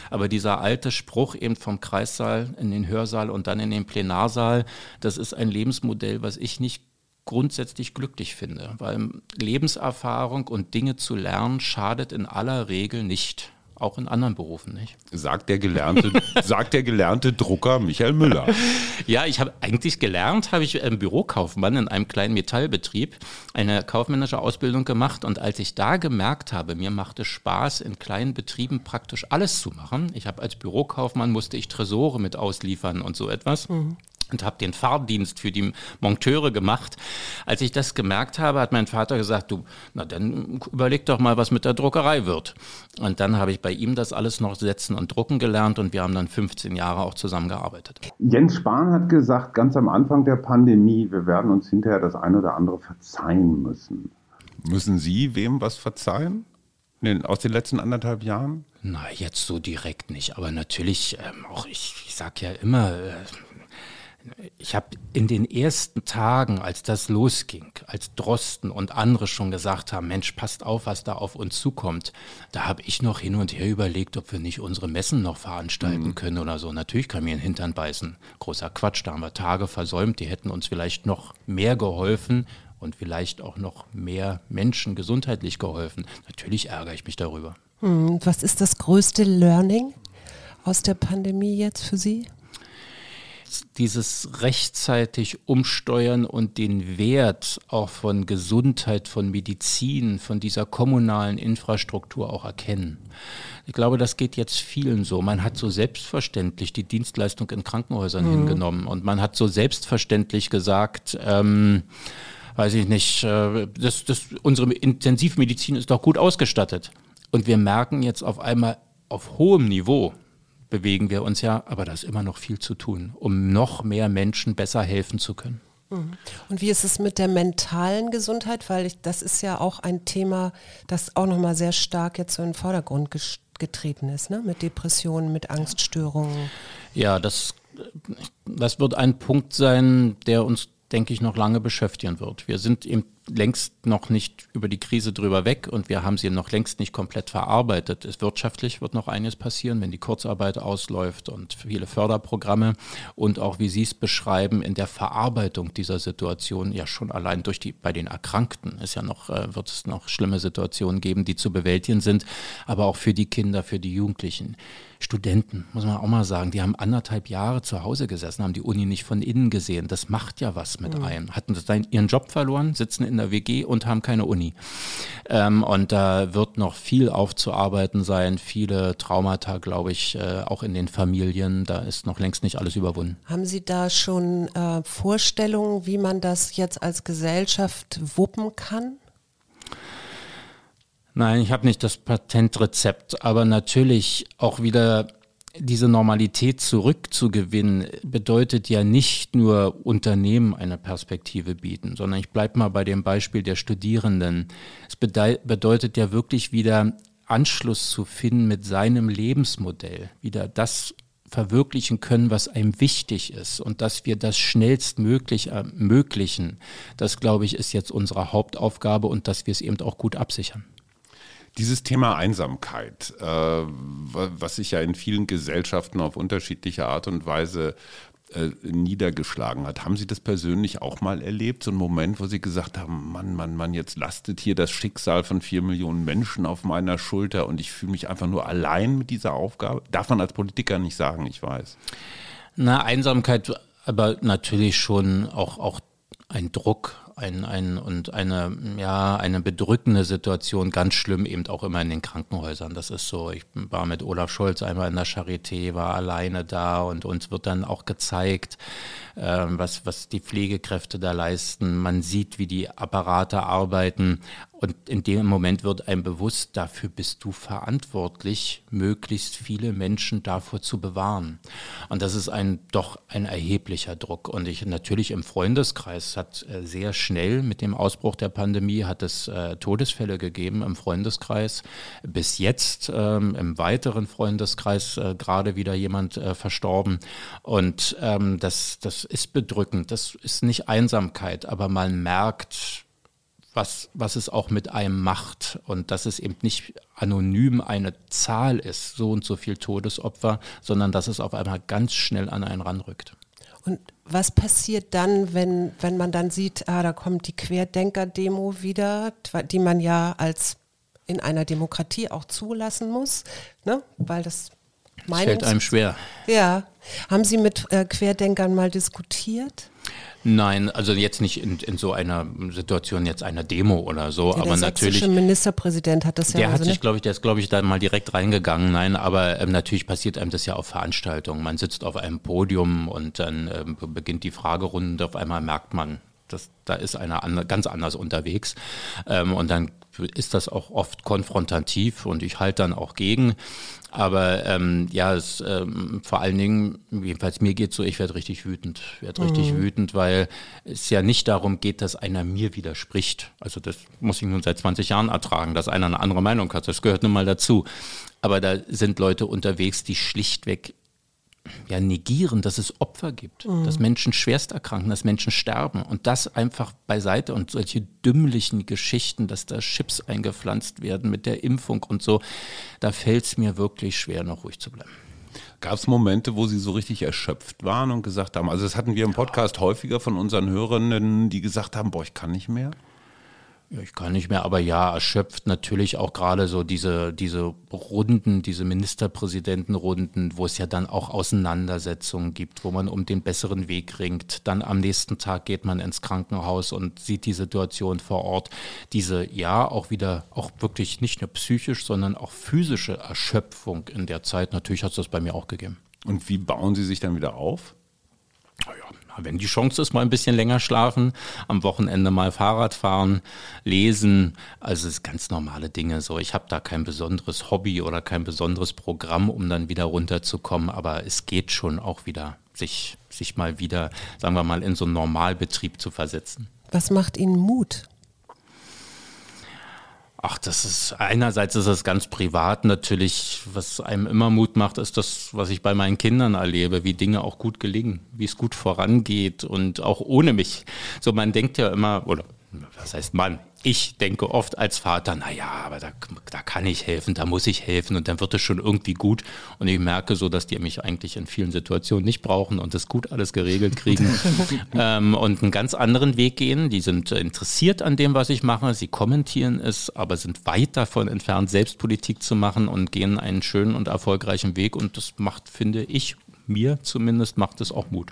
[0.09, 4.65] aber dieser alte Spruch eben vom Kreissaal in den Hörsaal und dann in den Plenarsaal,
[4.99, 6.81] das ist ein Lebensmodell, was ich nicht
[7.25, 13.97] grundsätzlich glücklich finde, weil Lebenserfahrung und Dinge zu lernen schadet in aller Regel nicht auch
[13.97, 14.95] in anderen Berufen, nicht?
[15.11, 16.11] Sagt der gelernte,
[16.43, 18.47] sagt der gelernte Drucker Michael Müller.
[19.07, 23.15] Ja, ich habe eigentlich gelernt, habe ich im Bürokaufmann in einem kleinen Metallbetrieb
[23.53, 27.99] eine kaufmännische Ausbildung gemacht und als ich da gemerkt habe, mir macht es Spaß, in
[27.99, 30.11] kleinen Betrieben praktisch alles zu machen.
[30.13, 33.69] Ich habe als Bürokaufmann musste ich Tresore mit ausliefern und so etwas.
[33.69, 33.97] Mhm
[34.31, 36.97] und habe den Fahrdienst für die Monteure gemacht.
[37.45, 41.37] Als ich das gemerkt habe, hat mein Vater gesagt, du, na dann überleg doch mal,
[41.37, 42.55] was mit der Druckerei wird.
[42.99, 46.03] Und dann habe ich bei ihm das alles noch setzen und drucken gelernt und wir
[46.03, 47.99] haben dann 15 Jahre auch zusammengearbeitet.
[48.19, 52.39] Jens Spahn hat gesagt, ganz am Anfang der Pandemie, wir werden uns hinterher das eine
[52.39, 54.11] oder andere verzeihen müssen.
[54.67, 56.45] Müssen Sie wem was verzeihen?
[57.23, 58.65] aus den letzten anderthalb Jahren?
[58.81, 60.37] Na, jetzt so direkt nicht.
[60.37, 63.13] Aber natürlich, ähm, auch ich, ich sage ja immer, äh,
[64.57, 69.93] ich habe in den ersten Tagen, als das losging, als Drosten und andere schon gesagt
[69.93, 72.13] haben, Mensch, passt auf, was da auf uns zukommt,
[72.51, 76.07] da habe ich noch hin und her überlegt, ob wir nicht unsere Messen noch veranstalten
[76.07, 76.15] mhm.
[76.15, 76.71] können oder so.
[76.71, 78.17] Natürlich kann mir in den Hintern beißen.
[78.39, 82.45] Großer Quatsch, da haben wir Tage versäumt, die hätten uns vielleicht noch mehr geholfen
[82.79, 86.05] und vielleicht auch noch mehr Menschen gesundheitlich geholfen.
[86.27, 87.55] Natürlich ärgere ich mich darüber.
[87.79, 89.93] Hm, was ist das größte Learning
[90.63, 92.27] aus der Pandemie jetzt für Sie?
[93.77, 102.31] Dieses rechtzeitig umsteuern und den Wert auch von Gesundheit, von Medizin, von dieser kommunalen Infrastruktur
[102.31, 102.97] auch erkennen.
[103.65, 105.21] Ich glaube, das geht jetzt vielen so.
[105.21, 108.31] Man hat so selbstverständlich die Dienstleistung in Krankenhäusern mhm.
[108.31, 111.83] hingenommen und man hat so selbstverständlich gesagt, ähm,
[112.55, 116.91] weiß ich nicht, äh, das, das, unsere Intensivmedizin ist doch gut ausgestattet.
[117.31, 118.77] Und wir merken jetzt auf einmal
[119.07, 120.13] auf hohem Niveau,
[120.69, 124.09] bewegen wir uns ja, aber da ist immer noch viel zu tun, um noch mehr
[124.09, 125.61] Menschen besser helfen zu können.
[125.89, 126.13] Mhm.
[126.49, 128.69] Und wie ist es mit der mentalen Gesundheit?
[128.69, 130.53] Weil ich, das ist ja auch ein Thema,
[130.87, 133.09] das auch nochmal sehr stark jetzt so in den Vordergrund
[133.57, 134.41] getreten ist, ne?
[134.45, 136.49] mit Depressionen, mit Angststörungen.
[136.93, 137.55] Ja, das,
[138.45, 142.47] das wird ein Punkt sein, der uns denke ich, noch lange beschäftigen wird.
[142.47, 146.29] Wir sind eben längst noch nicht über die Krise drüber weg und wir haben sie
[146.29, 148.05] noch längst nicht komplett verarbeitet.
[148.05, 152.73] Es wirtschaftlich wird noch einiges passieren, wenn die Kurzarbeit ausläuft und viele Förderprogramme
[153.15, 157.59] und auch, wie Sie es beschreiben, in der Verarbeitung dieser Situation ja schon allein durch
[157.59, 161.35] die, bei den Erkrankten ist ja noch, äh, wird es noch schlimme Situationen geben, die
[161.35, 162.25] zu bewältigen sind,
[162.65, 164.57] aber auch für die Kinder, für die Jugendlichen.
[165.01, 168.61] Studenten, muss man auch mal sagen, die haben anderthalb Jahre zu Hause gesessen, haben die
[168.61, 169.87] Uni nicht von innen gesehen.
[169.87, 171.03] Das macht ja was mit mhm.
[171.05, 171.31] einem.
[171.31, 171.55] Hatten
[171.91, 174.53] ihren Job verloren, sitzen in der WG und haben keine Uni.
[175.29, 180.73] Ähm, und da wird noch viel aufzuarbeiten sein, viele Traumata, glaube ich, äh, auch in
[180.73, 181.65] den Familien.
[181.65, 183.17] Da ist noch längst nicht alles überwunden.
[183.25, 188.97] Haben Sie da schon äh, Vorstellungen, wie man das jetzt als Gesellschaft wuppen kann?
[191.13, 195.07] Nein, ich habe nicht das Patentrezept, aber natürlich auch wieder
[195.57, 202.69] diese Normalität zurückzugewinnen, bedeutet ja nicht nur Unternehmen eine Perspektive bieten, sondern ich bleibe mal
[202.69, 204.47] bei dem Beispiel der Studierenden.
[204.87, 206.93] Es bedeutet ja wirklich wieder
[207.25, 210.93] Anschluss zu finden mit seinem Lebensmodell, wieder das
[211.27, 216.57] verwirklichen können, was einem wichtig ist und dass wir das schnellstmöglich ermöglichen.
[216.97, 220.65] Das, glaube ich, ist jetzt unsere Hauptaufgabe und dass wir es eben auch gut absichern.
[221.59, 227.75] Dieses Thema Einsamkeit, äh, was sich ja in vielen Gesellschaften auf unterschiedliche Art und Weise
[228.33, 229.83] äh, niedergeschlagen hat.
[229.83, 231.63] Haben Sie das persönlich auch mal erlebt?
[231.63, 235.23] So ein Moment, wo Sie gesagt haben, Mann, Mann, Mann, jetzt lastet hier das Schicksal
[235.23, 239.09] von vier Millionen Menschen auf meiner Schulter und ich fühle mich einfach nur allein mit
[239.09, 239.81] dieser Aufgabe?
[239.91, 241.75] Darf man als Politiker nicht sagen, ich weiß.
[242.55, 243.51] Na, Einsamkeit,
[243.85, 245.79] aber natürlich schon auch, auch
[246.27, 251.81] ein Druck, ein, ein, und eine, ja, eine bedrückende Situation, ganz schlimm eben auch immer
[251.81, 252.73] in den Krankenhäusern.
[252.73, 256.81] Das ist so, ich war mit Olaf Scholz einmal in der Charité, war alleine da
[256.81, 258.57] und uns wird dann auch gezeigt,
[259.15, 261.77] äh, was, was die Pflegekräfte da leisten.
[261.77, 264.21] Man sieht, wie die Apparate arbeiten
[264.61, 270.61] und in dem Moment wird einem bewusst, dafür bist du verantwortlich, möglichst viele Menschen davor
[270.61, 271.39] zu bewahren.
[271.87, 274.27] Und das ist ein doch ein erheblicher Druck.
[274.27, 279.01] Und ich natürlich im Freundeskreis hat äh, sehr schnell mit dem Ausbruch der Pandemie hat
[279.01, 281.63] es äh, Todesfälle gegeben im Freundeskreis.
[282.03, 286.99] Bis jetzt ähm, im weiteren Freundeskreis äh, gerade wieder jemand äh, verstorben.
[287.43, 289.91] Und ähm, das, das ist bedrückend.
[289.91, 292.85] Das ist nicht Einsamkeit, aber man merkt,
[293.59, 298.57] was, was es auch mit einem macht und dass es eben nicht anonym eine Zahl
[298.57, 302.61] ist, so und so viel Todesopfer, sondern dass es auf einmal ganz schnell an einen
[302.61, 303.17] ranrückt.
[303.65, 309.11] Und was passiert dann, wenn, wenn man dann sieht, ah, da kommt die Querdenker-Demo wieder,
[309.51, 310.55] die man ja als
[311.05, 313.25] in einer Demokratie auch zulassen muss,
[313.65, 313.83] ne?
[313.97, 314.51] weil das
[315.05, 315.97] Meinungs fällt einem schwer.
[316.27, 316.63] Ja.
[317.09, 319.69] Haben Sie mit äh, Querdenkern mal diskutiert?
[320.23, 324.41] Nein, also jetzt nicht in, in, so einer Situation jetzt einer Demo oder so, ja,
[324.41, 324.99] aber natürlich.
[324.99, 326.39] Der Ministerpräsident hat das ja.
[326.39, 328.71] Der also hat sich, glaube ich, der ist, glaube ich, da mal direkt reingegangen.
[328.73, 331.41] Nein, aber ähm, natürlich passiert einem das ja auf Veranstaltungen.
[331.41, 335.73] Man sitzt auf einem Podium und dann ähm, beginnt die Fragerunde und auf einmal merkt
[335.73, 338.55] man, das, da ist einer an, ganz anders unterwegs.
[339.07, 339.71] Ähm, und dann
[340.15, 343.35] ist das auch oft konfrontativ und ich halte dann auch gegen.
[343.91, 348.45] Aber ähm, ja, es, ähm, vor allen Dingen, jedenfalls mir geht so, ich werde richtig
[348.45, 348.81] wütend.
[349.01, 349.57] werde richtig mhm.
[349.57, 350.27] wütend, weil
[350.63, 353.31] es ja nicht darum geht, dass einer mir widerspricht.
[353.39, 356.67] Also das muss ich nun seit 20 Jahren ertragen, dass einer eine andere Meinung hat.
[356.67, 357.65] Das gehört nun mal dazu.
[358.21, 360.75] Aber da sind Leute unterwegs, die schlichtweg
[361.67, 363.63] ja, negieren, dass es Opfer gibt, mhm.
[363.63, 369.27] dass Menschen schwerst erkranken, dass Menschen sterben und das einfach beiseite und solche dümmlichen Geschichten,
[369.27, 372.21] dass da Chips eingepflanzt werden mit der Impfung und so,
[372.79, 374.91] da fällt es mir wirklich schwer, noch ruhig zu bleiben.
[375.61, 378.95] Gab es Momente, wo Sie so richtig erschöpft waren und gesagt haben, also das hatten
[378.95, 379.61] wir im Podcast ja.
[379.61, 382.71] häufiger von unseren Hörerinnen, die gesagt haben, boah, ich kann nicht mehr?
[383.71, 388.41] Ja, ich kann nicht mehr, aber ja, erschöpft natürlich auch gerade so diese, diese Runden,
[388.41, 393.99] diese Ministerpräsidentenrunden, wo es ja dann auch Auseinandersetzungen gibt, wo man um den besseren Weg
[393.99, 394.47] ringt.
[394.47, 398.49] Dann am nächsten Tag geht man ins Krankenhaus und sieht die Situation vor Ort.
[398.91, 404.23] Diese, ja, auch wieder, auch wirklich nicht nur psychisch, sondern auch physische Erschöpfung in der
[404.23, 404.51] Zeit.
[404.51, 405.77] Natürlich hat es das bei mir auch gegeben.
[406.05, 407.75] Und wie bauen Sie sich dann wieder auf?
[409.17, 411.13] Wenn die Chance ist, mal ein bisschen länger schlafen,
[411.47, 413.21] am Wochenende mal Fahrrad fahren,
[413.63, 416.01] lesen, also es ganz normale Dinge.
[416.01, 420.69] So, ich habe da kein besonderes Hobby oder kein besonderes Programm, um dann wieder runterzukommen,
[420.69, 424.85] aber es geht schon auch wieder, sich, sich mal wieder, sagen wir mal, in so
[424.85, 426.47] einen Normalbetrieb zu versetzen.
[426.71, 427.83] Was macht Ihnen Mut?
[430.21, 434.97] Ach, das ist einerseits ist es ganz privat natürlich, was einem immer Mut macht, ist
[434.97, 438.53] das, was ich bei meinen Kindern erlebe, wie Dinge auch gut gelingen, wie es gut
[438.53, 440.65] vorangeht und auch ohne mich.
[440.99, 443.39] So man denkt ja immer oder was heißt Mann?
[443.61, 445.91] Ich denke oft als Vater, naja, aber da,
[446.31, 449.23] da kann ich helfen, da muss ich helfen und dann wird es schon irgendwie gut.
[449.59, 452.87] Und ich merke so, dass die mich eigentlich in vielen Situationen nicht brauchen und das
[452.87, 454.07] gut alles geregelt kriegen
[454.73, 456.69] ähm, und einen ganz anderen Weg gehen.
[456.69, 461.07] Die sind interessiert an dem, was ich mache, sie kommentieren es, aber sind weit davon
[461.07, 464.75] entfernt, Selbstpolitik zu machen und gehen einen schönen und erfolgreichen Weg.
[464.75, 466.15] Und das macht, finde ich,
[466.47, 468.11] mir zumindest macht es auch Mut.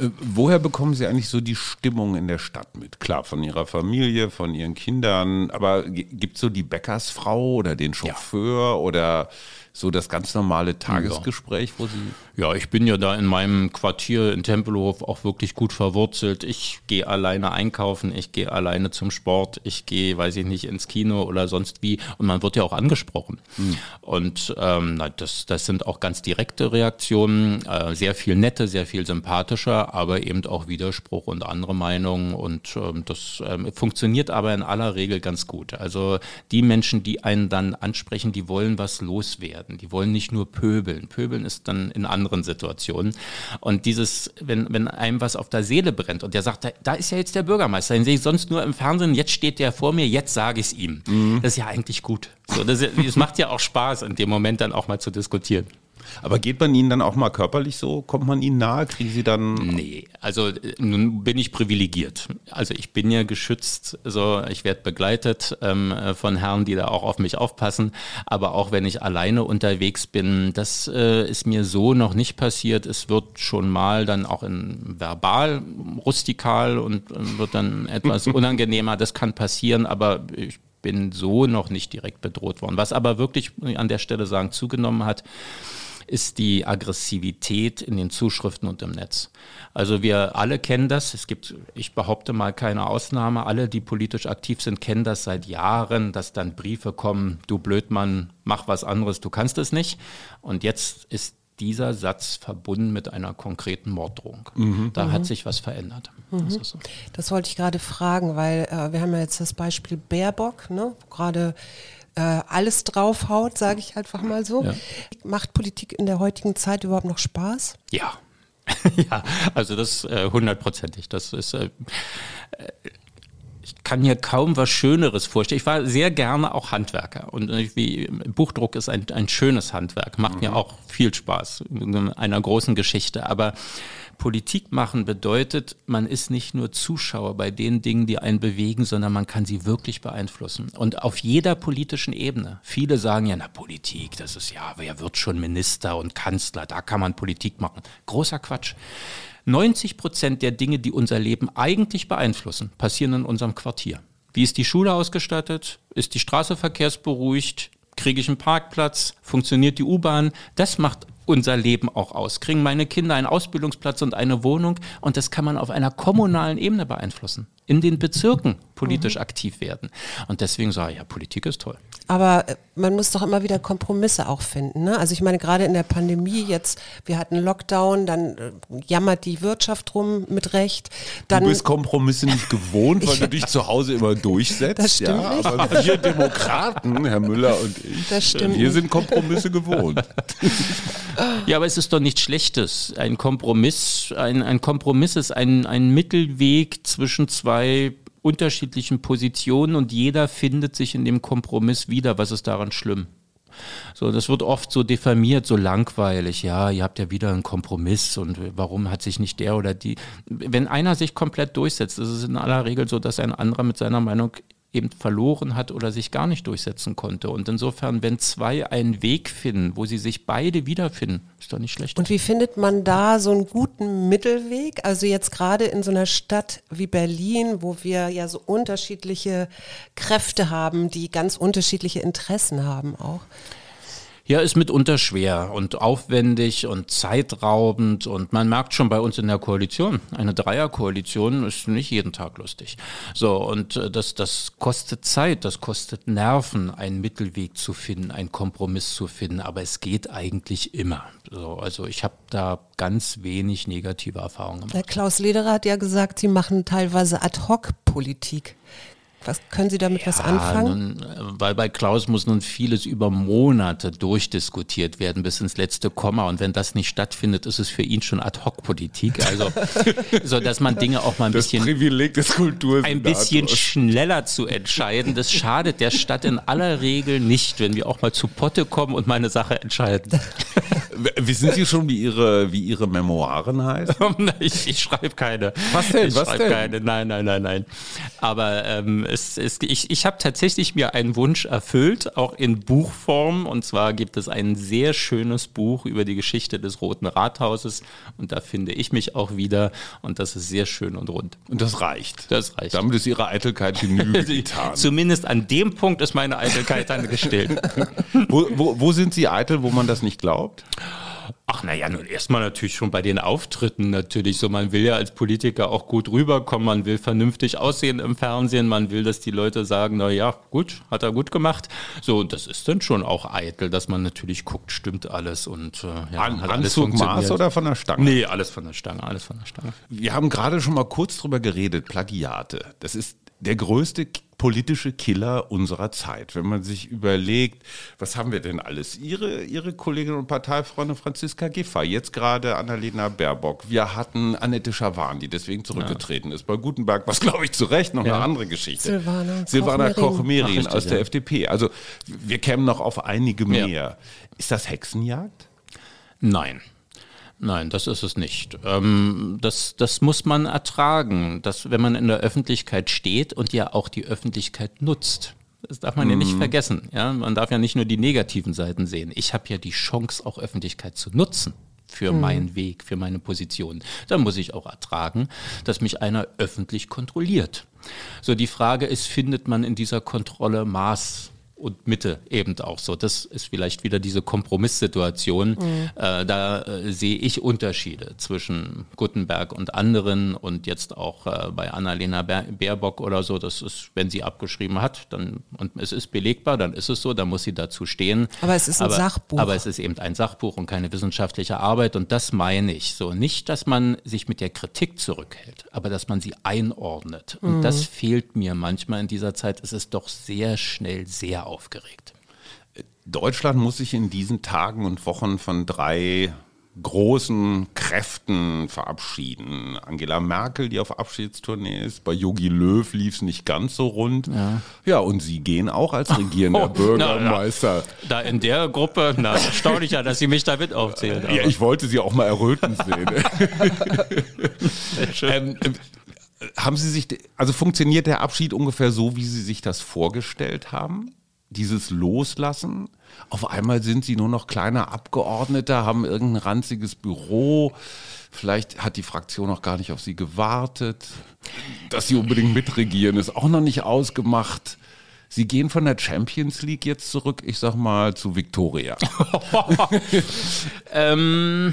[0.00, 3.00] Äh, woher bekommen Sie eigentlich so die Stimmung in der Stadt mit?
[3.00, 7.94] Klar, von Ihrer Familie, von Ihren Kindern, aber gibt es so die Bäckersfrau oder den
[7.94, 8.74] Chauffeur ja.
[8.74, 9.28] oder
[9.72, 11.92] so das ganz normale Tagesgespräch, wo Sie.
[12.36, 16.42] Ja, ich bin ja da in meinem Quartier in Tempelhof auch wirklich gut verwurzelt.
[16.42, 20.88] Ich gehe alleine einkaufen, ich gehe alleine zum Sport, ich gehe, weiß ich nicht, ins
[20.88, 21.98] Kino oder sonst wie.
[22.18, 23.40] Und man wird ja auch angesprochen.
[23.58, 23.76] Mhm.
[24.00, 29.06] Und ähm, das, das sind auch ganz direkte Reaktionen, äh, sehr viel nette, sehr viel
[29.06, 32.34] sympathischer, aber eben auch Widerspruch und andere Meinungen.
[32.34, 35.74] Und ähm, das ähm, funktioniert aber in aller Regel ganz gut.
[35.74, 36.18] Also
[36.50, 39.78] die Menschen, die einen dann ansprechen, die wollen was loswerden werden.
[39.78, 41.08] Die wollen nicht nur pöbeln.
[41.08, 43.14] Pöbeln ist dann in anderen Situationen.
[43.60, 46.94] Und dieses, wenn, wenn einem was auf der Seele brennt und der sagt, da, da
[46.94, 49.72] ist ja jetzt der Bürgermeister, den sehe ich sonst nur im Fernsehen, jetzt steht der
[49.72, 51.02] vor mir, jetzt sage ich es ihm.
[51.06, 51.40] Mhm.
[51.42, 52.30] Das ist ja eigentlich gut.
[52.48, 55.66] So, das, das macht ja auch Spaß, in dem Moment dann auch mal zu diskutieren.
[56.22, 58.02] Aber geht man Ihnen dann auch mal körperlich so?
[58.02, 58.86] Kommt man Ihnen nahe?
[58.86, 59.54] Kriegen Sie dann.
[59.54, 62.28] Nee, also äh, nun bin ich privilegiert.
[62.50, 67.02] Also ich bin ja geschützt, so ich werde begleitet ähm, von Herren, die da auch
[67.02, 67.92] auf mich aufpassen.
[68.26, 72.86] Aber auch wenn ich alleine unterwegs bin, das äh, ist mir so noch nicht passiert.
[72.86, 75.62] Es wird schon mal dann auch in verbal
[76.04, 78.96] rustikal und äh, wird dann etwas unangenehmer.
[78.96, 82.76] Das kann passieren, aber ich bin so noch nicht direkt bedroht worden.
[82.76, 85.24] Was aber wirklich an der Stelle sagen zugenommen hat,
[86.10, 89.30] ist die Aggressivität in den Zuschriften und im Netz.
[89.74, 91.14] Also wir alle kennen das.
[91.14, 93.46] Es gibt, ich behaupte mal keine Ausnahme.
[93.46, 98.32] Alle, die politisch aktiv sind, kennen das seit Jahren, dass dann Briefe kommen, du Blödmann,
[98.42, 100.00] mach was anderes, du kannst es nicht.
[100.42, 104.50] Und jetzt ist dieser Satz verbunden mit einer konkreten Morddrohung.
[104.56, 104.90] Mhm.
[104.92, 105.12] Da mhm.
[105.12, 106.10] hat sich was verändert.
[106.32, 106.48] Mhm.
[106.58, 106.78] Das, so.
[107.12, 110.96] das, wollte ich gerade fragen, weil äh, wir haben ja jetzt das Beispiel Baerbock, ne,
[111.08, 111.54] gerade
[112.14, 114.64] äh, alles draufhaut, sage ich einfach mal so.
[114.64, 114.74] Ja.
[115.24, 117.74] Macht Politik in der heutigen Zeit überhaupt noch Spaß?
[117.90, 118.12] Ja.
[119.10, 119.22] ja,
[119.54, 121.08] also das äh, hundertprozentig.
[121.08, 121.70] das ist, äh,
[123.90, 125.56] kann mir kaum was Schöneres vorstellen.
[125.56, 130.34] Ich war sehr gerne auch Handwerker und wie Buchdruck ist ein, ein schönes Handwerk, macht
[130.34, 130.40] mhm.
[130.42, 133.28] mir auch viel Spaß in einer großen Geschichte.
[133.28, 133.52] Aber
[134.16, 139.12] Politik machen bedeutet, man ist nicht nur Zuschauer bei den Dingen, die einen bewegen, sondern
[139.12, 140.68] man kann sie wirklich beeinflussen.
[140.76, 142.60] Und auf jeder politischen Ebene.
[142.62, 146.80] Viele sagen ja, na Politik, das ist ja, wer wird schon Minister und Kanzler, da
[146.80, 147.82] kann man Politik machen.
[148.06, 148.76] Großer Quatsch.
[149.50, 154.00] 90 Prozent der Dinge, die unser Leben eigentlich beeinflussen, passieren in unserem Quartier.
[154.32, 155.80] Wie ist die Schule ausgestattet?
[155.94, 157.70] Ist die Straße verkehrsberuhigt?
[157.96, 159.14] Kriege ich einen Parkplatz?
[159.22, 160.32] Funktioniert die U-Bahn?
[160.54, 162.40] Das macht unser Leben auch aus.
[162.40, 164.78] Kriegen meine Kinder einen Ausbildungsplatz und eine Wohnung?
[165.00, 167.46] Und das kann man auf einer kommunalen Ebene beeinflussen.
[167.70, 169.20] In den Bezirken politisch mhm.
[169.20, 169.90] aktiv werden.
[170.26, 171.76] Und deswegen sage ich, ja, Politik ist toll.
[172.08, 174.84] Aber äh, man muss doch immer wieder Kompromisse auch finden.
[174.84, 174.98] Ne?
[174.98, 178.52] Also ich meine, gerade in der Pandemie jetzt, wir hatten Lockdown, dann äh,
[178.86, 180.88] jammert die Wirtschaft rum mit Recht.
[181.28, 184.78] Dann, du bist Kompromisse nicht gewohnt, weil du dich zu Hause immer durchsetzt.
[184.78, 185.46] Das stimmt ja, nicht.
[185.46, 190.02] Aber wir Demokraten, Herr Müller und ich, das stimmt wir sind Kompromisse gewohnt.
[191.46, 192.94] Ja, aber es ist doch nichts Schlechtes.
[192.96, 197.59] Ein Kompromiss, ein, ein Kompromiss ist ein, ein Mittelweg zwischen zwei
[198.22, 202.18] unterschiedlichen Positionen und jeder findet sich in dem Kompromiss wieder.
[202.18, 203.06] Was ist daran schlimm?
[203.94, 206.42] So, das wird oft so diffamiert, so langweilig.
[206.42, 209.96] Ja, ihr habt ja wieder einen Kompromiss und warum hat sich nicht der oder die.
[210.26, 213.76] Wenn einer sich komplett durchsetzt, ist es in aller Regel so, dass ein anderer mit
[213.76, 214.32] seiner Meinung
[214.72, 217.30] eben verloren hat oder sich gar nicht durchsetzen konnte.
[217.30, 221.72] Und insofern, wenn zwei einen Weg finden, wo sie sich beide wiederfinden, ist doch nicht
[221.72, 221.98] schlecht.
[221.98, 224.84] Und wie findet man da so einen guten Mittelweg?
[224.84, 229.48] Also jetzt gerade in so einer Stadt wie Berlin, wo wir ja so unterschiedliche
[229.96, 233.22] Kräfte haben, die ganz unterschiedliche Interessen haben auch.
[234.30, 239.26] Ja, ist mitunter schwer und aufwendig und zeitraubend und man merkt schon bei uns in
[239.26, 242.76] der Koalition, eine Dreierkoalition ist nicht jeden Tag lustig.
[243.12, 248.30] So, und äh, das, das kostet Zeit, das kostet Nerven, einen Mittelweg zu finden, einen
[248.30, 251.06] Kompromiss zu finden, aber es geht eigentlich immer.
[251.28, 254.74] So, also ich habe da ganz wenig negative Erfahrungen gemacht.
[254.74, 258.54] Der Klaus Lederer hat ja gesagt, Sie machen teilweise Ad-Hoc-Politik.
[259.24, 260.96] Was können Sie damit ja, was anfangen?
[260.96, 266.26] Nun, weil bei Klaus muss nun vieles über Monate durchdiskutiert werden bis ins letzte Komma
[266.28, 269.26] und wenn das nicht stattfindet, ist es für ihn schon Ad-Hoc-Politik.
[269.26, 269.52] Also
[270.24, 272.34] so, dass man Dinge auch mal ein das bisschen Privileg des
[272.84, 275.14] ein bisschen schneller zu entscheiden.
[275.14, 278.94] Das schadet der Stadt in aller Regel nicht, wenn wir auch mal zu Potte kommen
[278.94, 280.18] und meine Sache entscheiden.
[281.16, 283.94] Wissen Sie schon, wie Ihre wie Ihre Memoiren heißen?
[284.40, 285.52] ich, ich schreibe keine.
[285.72, 286.08] Was denn?
[286.08, 286.52] Ich was schreibe denn?
[286.52, 286.80] keine.
[286.80, 287.66] Nein, nein, nein, nein.
[288.18, 293.46] Aber ähm, es, es, ich, ich habe tatsächlich mir einen Wunsch erfüllt, auch in Buchform.
[293.46, 297.82] Und zwar gibt es ein sehr schönes Buch über die Geschichte des Roten Rathauses.
[298.16, 299.72] Und da finde ich mich auch wieder.
[300.00, 301.36] Und das ist sehr schön und rund.
[301.48, 302.30] Und das reicht.
[302.30, 302.74] Das reicht.
[302.74, 304.76] Damit ist Ihre Eitelkeit Genüge getan.
[304.76, 307.60] Zumindest an dem Punkt ist meine Eitelkeit dann gestillt.
[308.28, 310.64] wo, wo, wo sind Sie eitel, wo man das nicht glaubt?
[311.52, 314.48] Ach naja, nun erstmal natürlich schon bei den Auftritten natürlich so.
[314.48, 318.92] Man will ja als Politiker auch gut rüberkommen, man will vernünftig aussehen im Fernsehen, man
[318.92, 321.68] will, dass die Leute sagen, na ja, gut, hat er gut gemacht.
[322.02, 325.84] So, und das ist dann schon auch eitel, dass man natürlich guckt, stimmt alles und
[325.84, 328.04] äh, ja, An, hat alles Anzug, Maß oder von der Stange?
[328.04, 329.72] Nee, alles von der Stange, alles von der Stange.
[329.88, 332.74] Wir haben gerade schon mal kurz drüber geredet, Plagiate.
[332.80, 334.06] Das ist der größte
[334.40, 336.34] politische Killer unserer Zeit.
[336.34, 337.62] Wenn man sich überlegt,
[337.98, 338.96] was haben wir denn alles?
[338.96, 343.68] Ihre, Ihre Kollegin und Parteifreundin Franziska Giffey, jetzt gerade Annalena Baerbock.
[343.68, 346.36] Wir hatten Annette Schawan, die deswegen zurückgetreten ja.
[346.36, 346.46] ist.
[346.46, 348.14] Bei Gutenberg was glaube ich zu Recht noch ja.
[348.14, 348.84] eine andere Geschichte.
[348.88, 351.02] Silvana, Silvana Koch-Merin aus der ja.
[351.02, 351.46] FDP.
[351.46, 351.68] Also
[352.06, 353.98] wir kämen noch auf einige mehr.
[354.38, 355.50] Ist das Hexenjagd?
[356.20, 356.62] Nein.
[357.42, 358.58] Nein, das ist es nicht.
[358.64, 363.72] Ähm, das, das muss man ertragen, dass wenn man in der Öffentlichkeit steht und ja
[363.72, 365.34] auch die Öffentlichkeit nutzt.
[365.66, 366.10] Das darf man mhm.
[366.12, 366.38] ja nicht mhm.
[366.38, 366.88] vergessen.
[366.92, 367.12] Ja?
[367.14, 369.10] Man darf ja nicht nur die negativen Seiten sehen.
[369.14, 371.54] Ich habe ja die Chance, auch Öffentlichkeit zu nutzen
[371.86, 372.20] für mhm.
[372.20, 373.82] meinen Weg, für meine Position.
[374.08, 375.28] Dann muss ich auch ertragen,
[375.64, 377.66] dass mich einer öffentlich kontrolliert.
[378.20, 382.96] So, die Frage ist, findet man in dieser Kontrolle Maß und Mitte eben auch so.
[382.96, 385.50] Das ist vielleicht wieder diese Kompromisssituation.
[385.50, 385.90] Mhm.
[385.94, 391.70] Äh, da äh, sehe ich Unterschiede zwischen Gutenberg und anderen und jetzt auch äh, bei
[391.70, 393.38] Annalena Baerbock oder so.
[393.38, 397.12] Das ist, wenn sie abgeschrieben hat, dann und es ist belegbar, dann ist es so,
[397.12, 398.28] dann muss sie dazu stehen.
[398.40, 399.38] Aber es ist ein aber, Sachbuch.
[399.38, 403.12] Aber es ist eben ein Sachbuch und keine wissenschaftliche Arbeit und das meine ich so.
[403.12, 407.38] Nicht, dass man sich mit der Kritik zurückhält, aber dass man sie einordnet.
[407.42, 407.62] Und mhm.
[407.62, 409.60] das fehlt mir manchmal in dieser Zeit.
[409.62, 412.14] Es ist doch sehr schnell sehr aufgeregt.
[413.04, 416.32] Deutschland muss sich in diesen Tagen und Wochen von drei
[416.80, 419.76] großen Kräften verabschieden.
[419.84, 424.28] Angela Merkel, die auf Abschiedstournee ist, bei Yogi Löw lief es nicht ganz so rund.
[424.28, 424.62] Ja.
[424.84, 427.82] ja, und Sie gehen auch als regierender oh, Bürgermeister.
[427.84, 428.08] Na, na.
[428.08, 431.22] Da in der Gruppe, na, erstaunlich ja, dass Sie mich da mit aufzählen.
[431.34, 433.06] Ja, ich wollte Sie auch mal erröten sehen.
[435.22, 435.56] ähm,
[436.56, 441.12] haben Sie sich, also funktioniert der Abschied ungefähr so, wie Sie sich das vorgestellt haben?
[441.50, 442.88] Dieses Loslassen?
[443.28, 447.72] Auf einmal sind Sie nur noch kleiner Abgeordneter, haben irgendein ranziges Büro.
[448.30, 451.08] Vielleicht hat die Fraktion noch gar nicht auf Sie gewartet.
[451.90, 454.78] Dass Sie unbedingt mitregieren, ist auch noch nicht ausgemacht.
[455.28, 458.96] Sie gehen von der Champions League jetzt zurück, ich sag mal, zu Victoria.
[460.92, 461.72] ähm,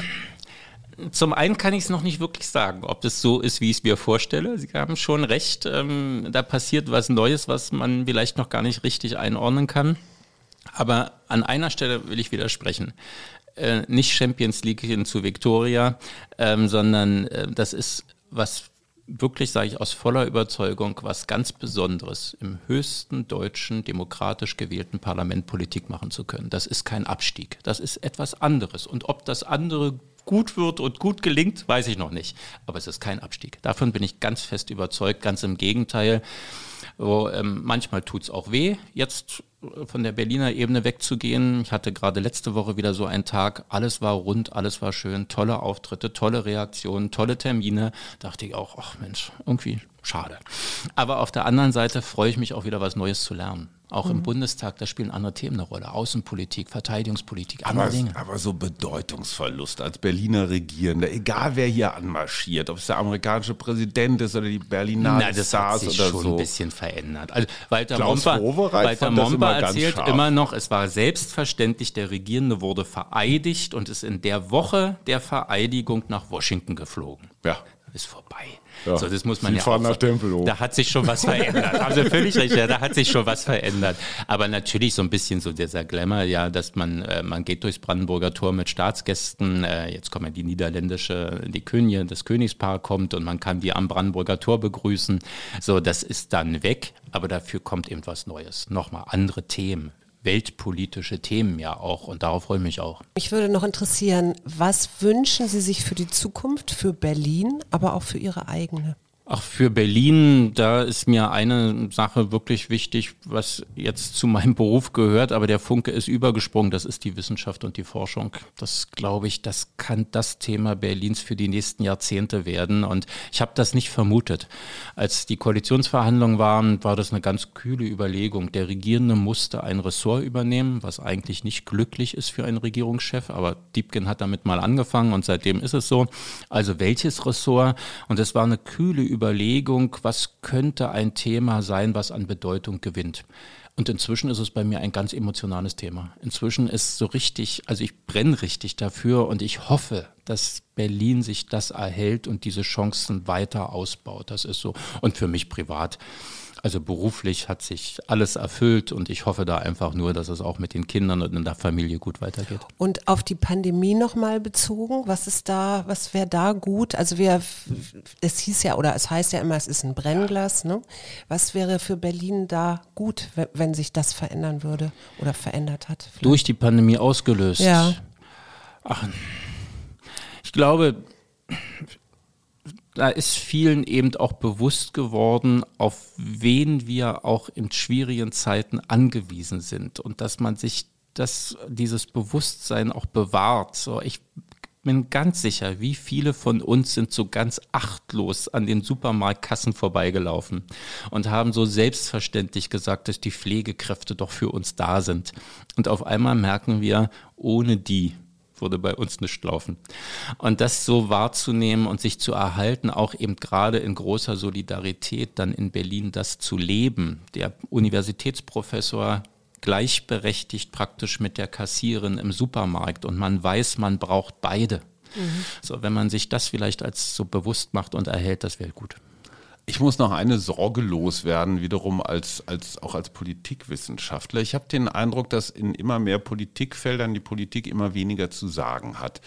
[1.12, 3.78] zum einen kann ich es noch nicht wirklich sagen, ob es so ist, wie ich
[3.78, 4.58] es mir vorstelle.
[4.58, 8.84] Sie haben schon recht, ähm, da passiert was Neues, was man vielleicht noch gar nicht
[8.84, 9.98] richtig einordnen kann.
[10.74, 12.94] Aber an einer Stelle will ich widersprechen.
[13.56, 15.98] Äh, nicht Champions League hin zu Victoria,
[16.38, 18.66] ähm, sondern äh, das ist was
[19.08, 25.48] wirklich, sage ich aus voller Überzeugung, was ganz Besonderes, im höchsten deutschen demokratisch gewählten Parlament
[25.48, 26.50] Politik machen zu können.
[26.50, 28.86] Das ist kein Abstieg, das ist etwas anderes.
[28.86, 32.38] Und ob das andere gut wird und gut gelingt, weiß ich noch nicht.
[32.68, 33.60] Aber es ist kein Abstieg.
[33.64, 36.22] Davon bin ich ganz fest überzeugt, ganz im Gegenteil.
[36.98, 41.62] So, ähm, manchmal tut es auch weh, jetzt äh, von der Berliner Ebene wegzugehen.
[41.62, 45.28] Ich hatte gerade letzte Woche wieder so einen Tag, alles war rund, alles war schön,
[45.28, 47.92] tolle Auftritte, tolle Reaktionen, tolle Termine.
[48.20, 50.38] Dachte ich auch, ach Mensch, irgendwie schade.
[50.96, 53.70] Aber auf der anderen Seite freue ich mich auch wieder was Neues zu lernen.
[53.90, 54.12] Auch mhm.
[54.12, 55.94] im Bundestag, da spielen andere Themen eine Rolle.
[55.94, 58.16] Außenpolitik, Verteidigungspolitik, andere aber, Dinge.
[58.16, 64.20] Aber so Bedeutungsverlust als Berliner Regierender, egal wer hier anmarschiert, ob es der amerikanische Präsident
[64.22, 66.30] ist oder die Berliner Na, das Stars hat sich oder schon so.
[66.32, 67.32] ein bisschen verändert.
[67.32, 70.08] Also Walter Momper, Walter Momper erzählt scharf.
[70.10, 75.20] immer noch, es war selbstverständlich, der Regierende wurde vereidigt und ist in der Woche der
[75.20, 77.30] Vereidigung nach Washington geflogen.
[77.44, 77.58] Ja.
[77.94, 78.46] Ist vorbei.
[78.86, 78.98] Ja.
[78.98, 80.46] So, das muss man Sie ja fahren auch, nach Tempelhof.
[80.46, 81.80] Da hat sich schon was verändert.
[81.80, 83.98] Haben Sie völlig recht, ja, da hat sich schon was verändert.
[84.28, 87.80] Aber natürlich so ein bisschen so dieser Glamour, ja, dass man, äh, man geht durchs
[87.80, 93.14] Brandenburger Tor mit Staatsgästen, äh, jetzt kommen ja die niederländische, die Königin, das Königspaar kommt
[93.14, 95.20] und man kann die am Brandenburger Tor begrüßen.
[95.62, 98.70] So, das ist dann weg, aber dafür kommt eben was Neues.
[98.70, 99.92] Nochmal andere Themen
[100.28, 103.02] weltpolitische Themen ja auch und darauf freue ich mich auch.
[103.16, 108.04] Mich würde noch interessieren, was wünschen Sie sich für die Zukunft, für Berlin, aber auch
[108.04, 108.98] für Ihre eigene?
[109.30, 114.94] Ach, für Berlin, da ist mir eine Sache wirklich wichtig, was jetzt zu meinem Beruf
[114.94, 118.32] gehört, aber der Funke ist übergesprungen, das ist die Wissenschaft und die Forschung.
[118.58, 122.86] Das glaube ich, das kann das Thema Berlins für die nächsten Jahrzehnte werden.
[122.86, 124.48] Und ich habe das nicht vermutet.
[124.96, 128.54] Als die Koalitionsverhandlungen waren, war das eine ganz kühle Überlegung.
[128.54, 133.58] Der Regierende musste ein Ressort übernehmen, was eigentlich nicht glücklich ist für einen Regierungschef, aber
[133.76, 136.08] Diebken hat damit mal angefangen und seitdem ist es so.
[136.48, 137.78] Also welches Ressort?
[138.08, 142.82] Und es war eine kühle Überlegung Überlegung, was könnte ein Thema sein, was an Bedeutung
[142.82, 143.26] gewinnt.
[143.76, 146.16] Und inzwischen ist es bei mir ein ganz emotionales Thema.
[146.22, 151.48] Inzwischen ist so richtig, also ich brenne richtig dafür und ich hoffe, dass Berlin sich
[151.48, 154.30] das erhält und diese Chancen weiter ausbaut.
[154.30, 154.74] Das ist so.
[155.02, 155.98] Und für mich privat
[156.68, 160.60] also beruflich hat sich alles erfüllt und ich hoffe da einfach nur, dass es auch
[160.60, 162.60] mit den Kindern und in der Familie gut weitergeht.
[162.78, 166.94] Und auf die Pandemie nochmal bezogen, was ist da, was wäre da gut?
[166.94, 167.42] Also wir,
[168.20, 170.66] es hieß ja oder es heißt ja immer, es ist ein Brennglas.
[170.66, 170.82] Ne?
[171.30, 176.04] Was wäre für Berlin da gut, wenn sich das verändern würde oder verändert hat?
[176.04, 176.26] Vielleicht?
[176.26, 177.62] Durch die Pandemie ausgelöst.
[177.62, 177.94] Ja.
[178.84, 179.08] Ach,
[180.44, 180.98] ich glaube,
[182.98, 189.62] da ist vielen eben auch bewusst geworden, auf wen wir auch in schwierigen Zeiten angewiesen
[189.62, 193.76] sind und dass man sich das, dieses Bewusstsein auch bewahrt.
[193.76, 194.20] So, ich
[194.82, 200.64] bin ganz sicher, wie viele von uns sind so ganz achtlos an den Supermarktkassen vorbeigelaufen
[201.12, 205.34] und haben so selbstverständlich gesagt, dass die Pflegekräfte doch für uns da sind.
[205.76, 208.16] Und auf einmal merken wir, ohne die
[208.62, 209.78] würde bei uns nicht laufen.
[210.38, 215.54] Und das so wahrzunehmen und sich zu erhalten, auch eben gerade in großer Solidarität dann
[215.54, 217.22] in Berlin das zu leben.
[217.34, 219.24] Der Universitätsprofessor
[219.62, 224.82] gleichberechtigt praktisch mit der Kassierin im Supermarkt und man weiß, man braucht beide.
[225.16, 225.46] Mhm.
[225.62, 228.96] So, wenn man sich das vielleicht als so bewusst macht und erhält, das wäre gut.
[229.70, 234.40] Ich muss noch eine Sorge loswerden, wiederum als, als, auch als Politikwissenschaftler.
[234.40, 239.02] Ich habe den Eindruck, dass in immer mehr Politikfeldern die Politik immer weniger zu sagen
[239.02, 239.20] hat.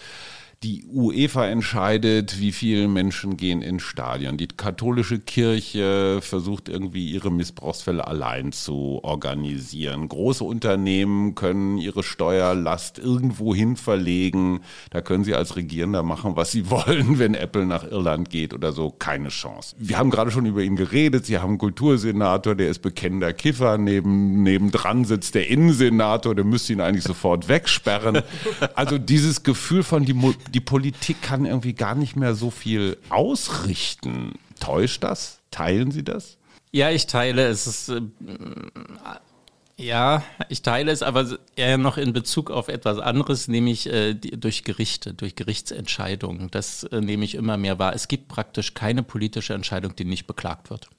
[0.63, 4.37] Die UEFA entscheidet, wie viele Menschen gehen in Stadien.
[4.37, 10.07] Die katholische Kirche versucht irgendwie ihre Missbrauchsfälle allein zu organisieren.
[10.07, 14.59] Große Unternehmen können ihre Steuerlast irgendwo hin verlegen.
[14.91, 18.71] Da können sie als Regierender machen, was sie wollen, wenn Apple nach Irland geht oder
[18.71, 18.91] so.
[18.91, 19.75] Keine Chance.
[19.79, 21.25] Wir haben gerade schon über ihn geredet.
[21.25, 23.79] Sie haben einen Kultursenator, der ist bekennender Kiffer.
[23.79, 28.21] Neben, nebendran sitzt der Innensenator, der müsste ihn eigentlich sofort wegsperren.
[28.75, 30.13] Also dieses Gefühl von die
[30.53, 34.33] die Politik kann irgendwie gar nicht mehr so viel ausrichten.
[34.59, 35.39] Täuscht das?
[35.49, 36.37] Teilen Sie das?
[36.71, 37.67] Ja, ich teile es.
[37.67, 38.01] Ist, äh,
[39.77, 44.39] ja, ich teile es, aber eher noch in Bezug auf etwas anderes, nämlich äh, die,
[44.39, 46.49] durch Gerichte, durch Gerichtsentscheidungen.
[46.51, 47.93] Das äh, nehme ich immer mehr wahr.
[47.95, 50.89] Es gibt praktisch keine politische Entscheidung, die nicht beklagt wird.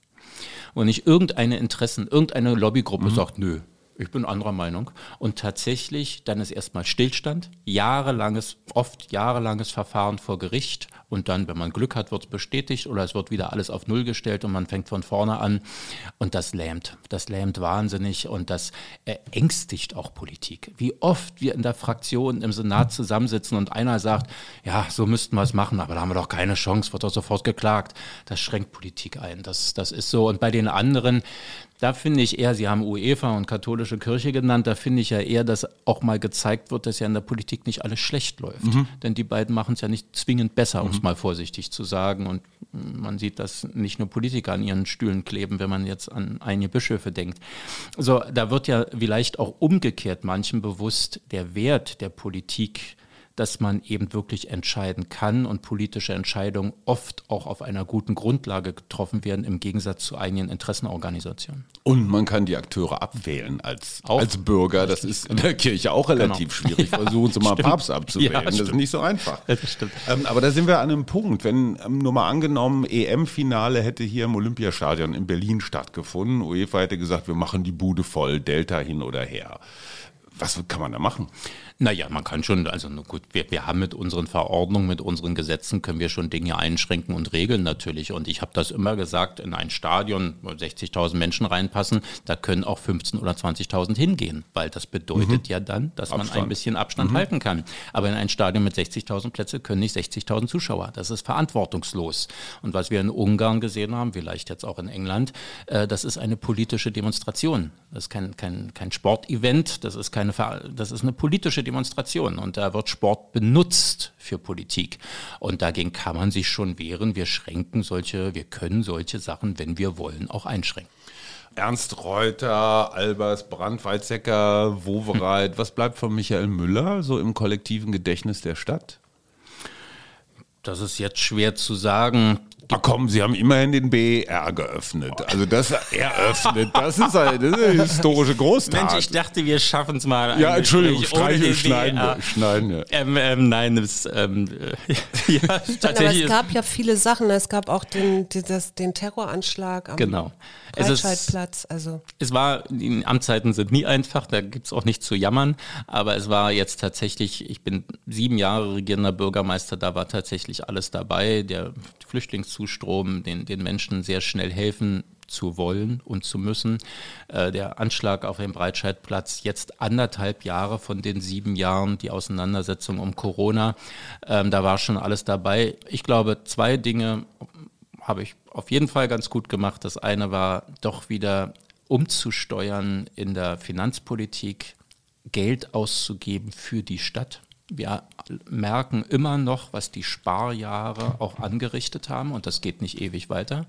[0.75, 3.15] Und nicht irgendeine Interessen, irgendeine Lobbygruppe mhm.
[3.15, 3.61] sagt, nö,
[4.03, 4.91] ich bin anderer Meinung.
[5.19, 10.89] Und tatsächlich, dann ist erstmal Stillstand, jahrelanges, oft jahrelanges Verfahren vor Gericht.
[11.09, 13.87] Und dann, wenn man Glück hat, wird es bestätigt oder es wird wieder alles auf
[13.87, 15.61] Null gestellt und man fängt von vorne an.
[16.19, 16.97] Und das lähmt.
[17.09, 18.73] Das lähmt wahnsinnig und das
[19.31, 20.73] ängstigt auch Politik.
[20.77, 24.31] Wie oft wir in der Fraktion im Senat zusammensitzen und einer sagt,
[24.65, 27.11] ja, so müssten wir es machen, aber da haben wir doch keine Chance, wird doch
[27.11, 27.97] sofort geklagt.
[28.25, 29.43] Das schränkt Politik ein.
[29.43, 30.29] Das, das ist so.
[30.29, 31.23] Und bei den anderen,
[31.83, 35.18] da finde ich eher, Sie haben UEFA und katholische Kirche genannt, da finde ich ja
[35.18, 38.62] eher, dass auch mal gezeigt wird, dass ja in der Politik nicht alles schlecht läuft.
[38.62, 38.87] Mhm.
[39.03, 41.03] Denn die beiden machen es ja nicht zwingend besser, um es mhm.
[41.03, 42.28] mal vorsichtig zu sagen.
[42.28, 46.41] Und man sieht, dass nicht nur Politiker an ihren Stühlen kleben, wenn man jetzt an
[46.41, 47.41] einige Bischöfe denkt.
[47.99, 52.97] So, da wird ja vielleicht auch umgekehrt manchem bewusst, der Wert der Politik
[53.37, 58.72] dass man eben wirklich entscheiden kann und politische Entscheidungen oft auch auf einer guten Grundlage
[58.72, 61.64] getroffen werden, im Gegensatz zu einigen Interessenorganisationen.
[61.83, 64.87] Und man kann die Akteure abwählen als, als Bürger.
[64.87, 66.74] Das ist in der Kirche auch relativ genau.
[66.74, 66.89] schwierig.
[67.03, 67.68] Versuchen Sie mal stimmt.
[67.68, 68.33] Papst abzuwählen.
[68.33, 69.41] Ja, das ist nicht so einfach.
[70.09, 71.45] Ähm, aber da sind wir an einem Punkt.
[71.45, 76.43] Wenn ähm, nur mal angenommen, EM-Finale hätte hier im Olympiastadion in Berlin stattgefunden.
[76.43, 79.59] UEFA hätte gesagt, wir machen die Bude voll, Delta hin oder her.
[80.39, 81.28] Was kann man da machen?
[81.78, 85.83] Naja, man kann schon, also gut, wir, wir haben mit unseren Verordnungen, mit unseren Gesetzen,
[85.83, 88.12] können wir schon Dinge einschränken und regeln natürlich.
[88.12, 92.62] Und ich habe das immer gesagt, in ein Stadion, wo 60.000 Menschen reinpassen, da können
[92.64, 95.49] auch 15.000 oder 20.000 hingehen, weil das bedeutet mhm.
[95.49, 96.35] ja dann, dass Abstand.
[96.35, 97.16] man ein bisschen Abstand mhm.
[97.16, 97.64] halten kann.
[97.93, 100.93] Aber in ein Stadion mit 60.000 Plätze können nicht 60.000 Zuschauer.
[100.95, 102.28] Das ist verantwortungslos.
[102.62, 105.33] Und was wir in Ungarn gesehen haben, vielleicht jetzt auch in England,
[105.66, 107.72] äh, das ist eine politische Demonstration.
[107.91, 112.39] Das ist kein, kein, kein Sportevent, das ist, keine, das ist eine politische Demonstration.
[112.39, 114.99] Und da wird Sport benutzt für Politik.
[115.41, 117.16] Und dagegen kann man sich schon wehren.
[117.16, 120.93] Wir schränken solche, wir können solche Sachen, wenn wir wollen, auch einschränken.
[121.55, 125.59] Ernst Reuter, Albers, Brandt, Weizsäcker, Wowereit.
[125.59, 128.99] Was bleibt von Michael Müller so im kollektiven Gedächtnis der Stadt?
[130.62, 132.39] Das ist jetzt schwer zu sagen.
[132.71, 135.13] Ach komm, Sie haben immerhin den BER geöffnet.
[135.27, 138.91] Also das eröffnet, das ist eine, das ist eine historische Großtat.
[138.91, 140.41] Mensch, ich dachte, wir schaffen es mal.
[140.41, 142.23] Ja, Entschuldigung, streichen, schneiden, BER.
[142.23, 142.71] schneiden.
[142.71, 142.85] Ja.
[142.91, 144.49] Ähm, ähm, nein, das, ähm,
[145.29, 145.41] ja,
[145.81, 146.01] tatsächlich.
[146.01, 147.31] Aber es gab ja viele Sachen.
[147.31, 150.33] Es gab auch den, das, den Terroranschlag am genau.
[150.73, 151.67] Breitscheidplatz.
[151.69, 152.03] Also.
[152.19, 155.57] Es war, die Amtszeiten sind nie einfach, da gibt es auch nichts zu jammern.
[155.87, 160.91] Aber es war jetzt tatsächlich, ich bin sieben Jahre regierender Bürgermeister, da war tatsächlich alles
[160.91, 161.43] dabei.
[161.43, 161.73] Der
[162.53, 166.79] Flüchtlingszustrom, den, den Menschen sehr schnell helfen zu wollen und zu müssen.
[167.29, 172.99] Äh, der Anschlag auf dem Breitscheidplatz, jetzt anderthalb Jahre von den sieben Jahren, die Auseinandersetzung
[172.99, 173.75] um Corona,
[174.27, 175.77] ähm, da war schon alles dabei.
[175.89, 177.25] Ich glaube, zwei Dinge
[178.01, 179.85] habe ich auf jeden Fall ganz gut gemacht.
[179.85, 181.55] Das eine war doch wieder
[181.89, 184.75] umzusteuern in der Finanzpolitik,
[185.31, 187.43] Geld auszugeben für die Stadt
[187.77, 188.03] wir
[188.49, 193.66] merken immer noch, was die Sparjahre auch angerichtet haben und das geht nicht ewig weiter.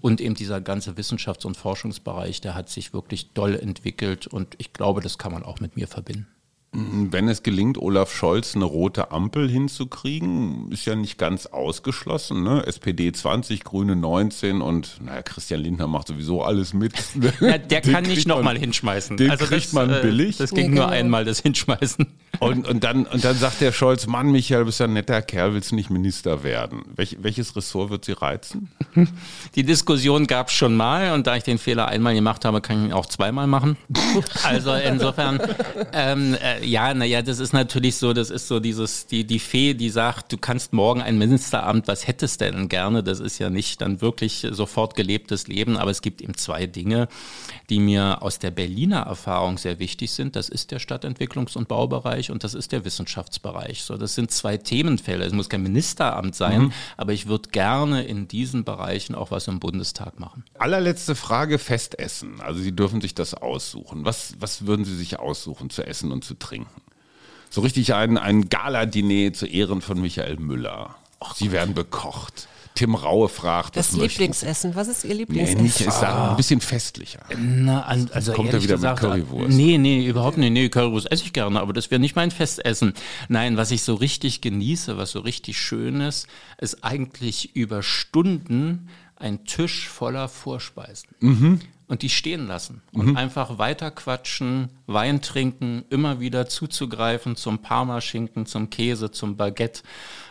[0.00, 4.72] Und eben dieser ganze Wissenschafts- und Forschungsbereich, der hat sich wirklich doll entwickelt und ich
[4.72, 6.26] glaube, das kann man auch mit mir verbinden.
[6.74, 12.42] Wenn es gelingt, Olaf Scholz eine rote Ampel hinzukriegen, ist ja nicht ganz ausgeschlossen.
[12.42, 12.64] Ne?
[12.66, 16.94] SPD 20, Grüne 19 und naja, Christian Lindner macht sowieso alles mit.
[17.40, 19.16] Ja, der kann nicht nochmal hinschmeißen.
[19.16, 20.38] Den also kriegt das, man äh, billig.
[20.38, 20.96] Das ging ja, nur genau.
[20.96, 22.06] einmal, das Hinschmeißen.
[22.38, 25.20] Und, und, dann, und dann sagt der Scholz, Mann, Michael, du bist ja ein netter
[25.22, 26.82] Kerl, willst du nicht Minister werden?
[26.96, 28.68] Welch, welches Ressort wird Sie reizen?
[29.54, 32.80] Die Diskussion gab es schon mal und da ich den Fehler einmal gemacht habe, kann
[32.80, 33.76] ich ihn auch zweimal machen.
[34.42, 35.40] Also insofern,
[35.92, 39.74] ähm, äh, ja, naja, das ist natürlich so, das ist so dieses, die, die Fee,
[39.74, 43.02] die sagt, du kannst morgen ein Ministeramt, was hättest du denn gerne?
[43.02, 47.08] Das ist ja nicht dann wirklich sofort gelebtes Leben, aber es gibt eben zwei Dinge,
[47.70, 50.36] die mir aus der Berliner Erfahrung sehr wichtig sind.
[50.36, 53.82] Das ist der Stadtentwicklungs- und Baubereich und das ist der Wissenschaftsbereich.
[53.82, 55.26] So, das sind zwei Themenfelder.
[55.26, 56.72] Es muss kein Ministeramt sein, mhm.
[56.96, 60.44] aber ich würde gerne in diesen Bereichen auch was im Bundestag machen.
[60.58, 62.40] Allerletzte Frage, Festessen.
[62.40, 64.04] Also Sie dürfen sich das aussuchen.
[64.04, 66.51] Was, was würden Sie sich aussuchen zu essen und zu trinken?
[67.50, 70.96] So richtig ein, ein Gala-Diner zu Ehren von Michael Müller.
[71.20, 72.48] Och, Sie werden bekocht.
[72.74, 73.76] Tim Raue fragt.
[73.76, 74.74] Das Lieblingsessen.
[74.74, 75.56] Was ist Ihr Lieblingsessen?
[75.58, 76.30] Nee, nicht, ist ah.
[76.30, 77.20] ein bisschen festlicher.
[77.36, 79.54] Na, also kommt er wieder gesagt, mit Currywurst.
[79.54, 80.52] Nee, nee, überhaupt nicht.
[80.52, 82.94] Nee, Currywurst esse ich gerne, aber das wäre nicht mein Festessen.
[83.28, 86.26] Nein, was ich so richtig genieße, was so richtig schön ist,
[86.58, 91.10] ist eigentlich über Stunden ein Tisch voller Vorspeisen.
[91.20, 91.60] Mhm
[91.92, 93.16] und die stehen lassen und mhm.
[93.18, 99.82] einfach weiter quatschen, Wein trinken, immer wieder zuzugreifen zum Parmaschinken, zum Käse, zum Baguette,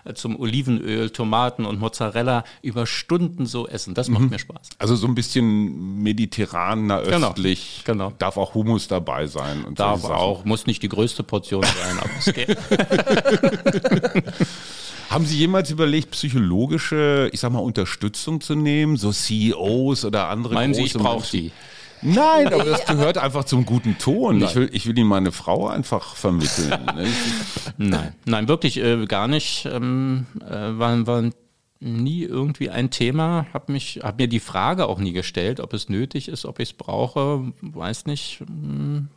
[0.04, 3.94] äh, zum Olivenöl, Tomaten und Mozzarella über Stunden so essen.
[3.94, 4.30] Das macht mhm.
[4.30, 4.70] mir Spaß.
[4.80, 7.28] Also so ein bisschen mediterraner, genau.
[7.30, 7.84] östlich.
[7.86, 8.08] Genau.
[8.08, 8.18] genau.
[8.18, 9.64] Darf auch Hummus dabei sein.
[9.64, 12.58] Und Darf auch, muss nicht die größte Portion sein, aber es geht.
[15.12, 20.54] Haben Sie jemals überlegt, psychologische, ich sag mal, Unterstützung zu nehmen, so CEOs oder andere
[20.54, 21.52] Meinen Sie, ich brauche die?
[22.02, 24.42] Nein, aber das gehört einfach zum guten Ton.
[24.42, 26.72] Ich will, ich will Ihnen meine Frau einfach vermitteln.
[26.96, 27.08] Ne?
[27.78, 29.66] nein, nein, wirklich äh, gar nicht.
[29.66, 31.34] Ähm, äh, waren, waren
[31.82, 33.48] nie irgendwie ein Thema.
[33.54, 36.70] Hab mich, hab mir die Frage auch nie gestellt, ob es nötig ist, ob ich
[36.70, 37.52] es brauche.
[37.62, 38.40] Weiß nicht.
[38.40, 39.10] Hm,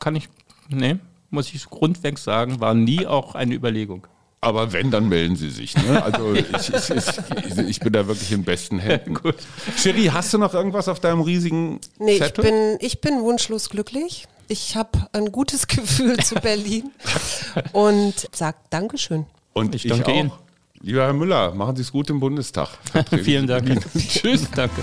[0.00, 0.30] kann ich,
[0.68, 0.96] nee,
[1.30, 4.06] muss ich grundweg sagen, war nie auch eine Überlegung.
[4.44, 5.76] Aber wenn, dann melden Sie sich.
[5.76, 6.02] Ne?
[6.02, 9.14] Also ich, ich, ich, bin da wirklich in besten Händen.
[9.14, 9.36] Gut.
[9.76, 12.44] Shiri, hast du noch irgendwas auf deinem riesigen Nee, Zettel?
[12.44, 14.26] ich bin, ich bin wunschlos glücklich.
[14.48, 16.90] Ich habe ein gutes Gefühl zu Berlin
[17.72, 19.26] und sage Dankeschön.
[19.52, 20.32] Und ich, danke Ihnen.
[20.80, 22.68] Lieber Herr Müller, machen Sie es gut im Bundestag.
[23.22, 23.80] Vielen Dank.
[23.96, 24.48] Tschüss.
[24.56, 24.82] Danke.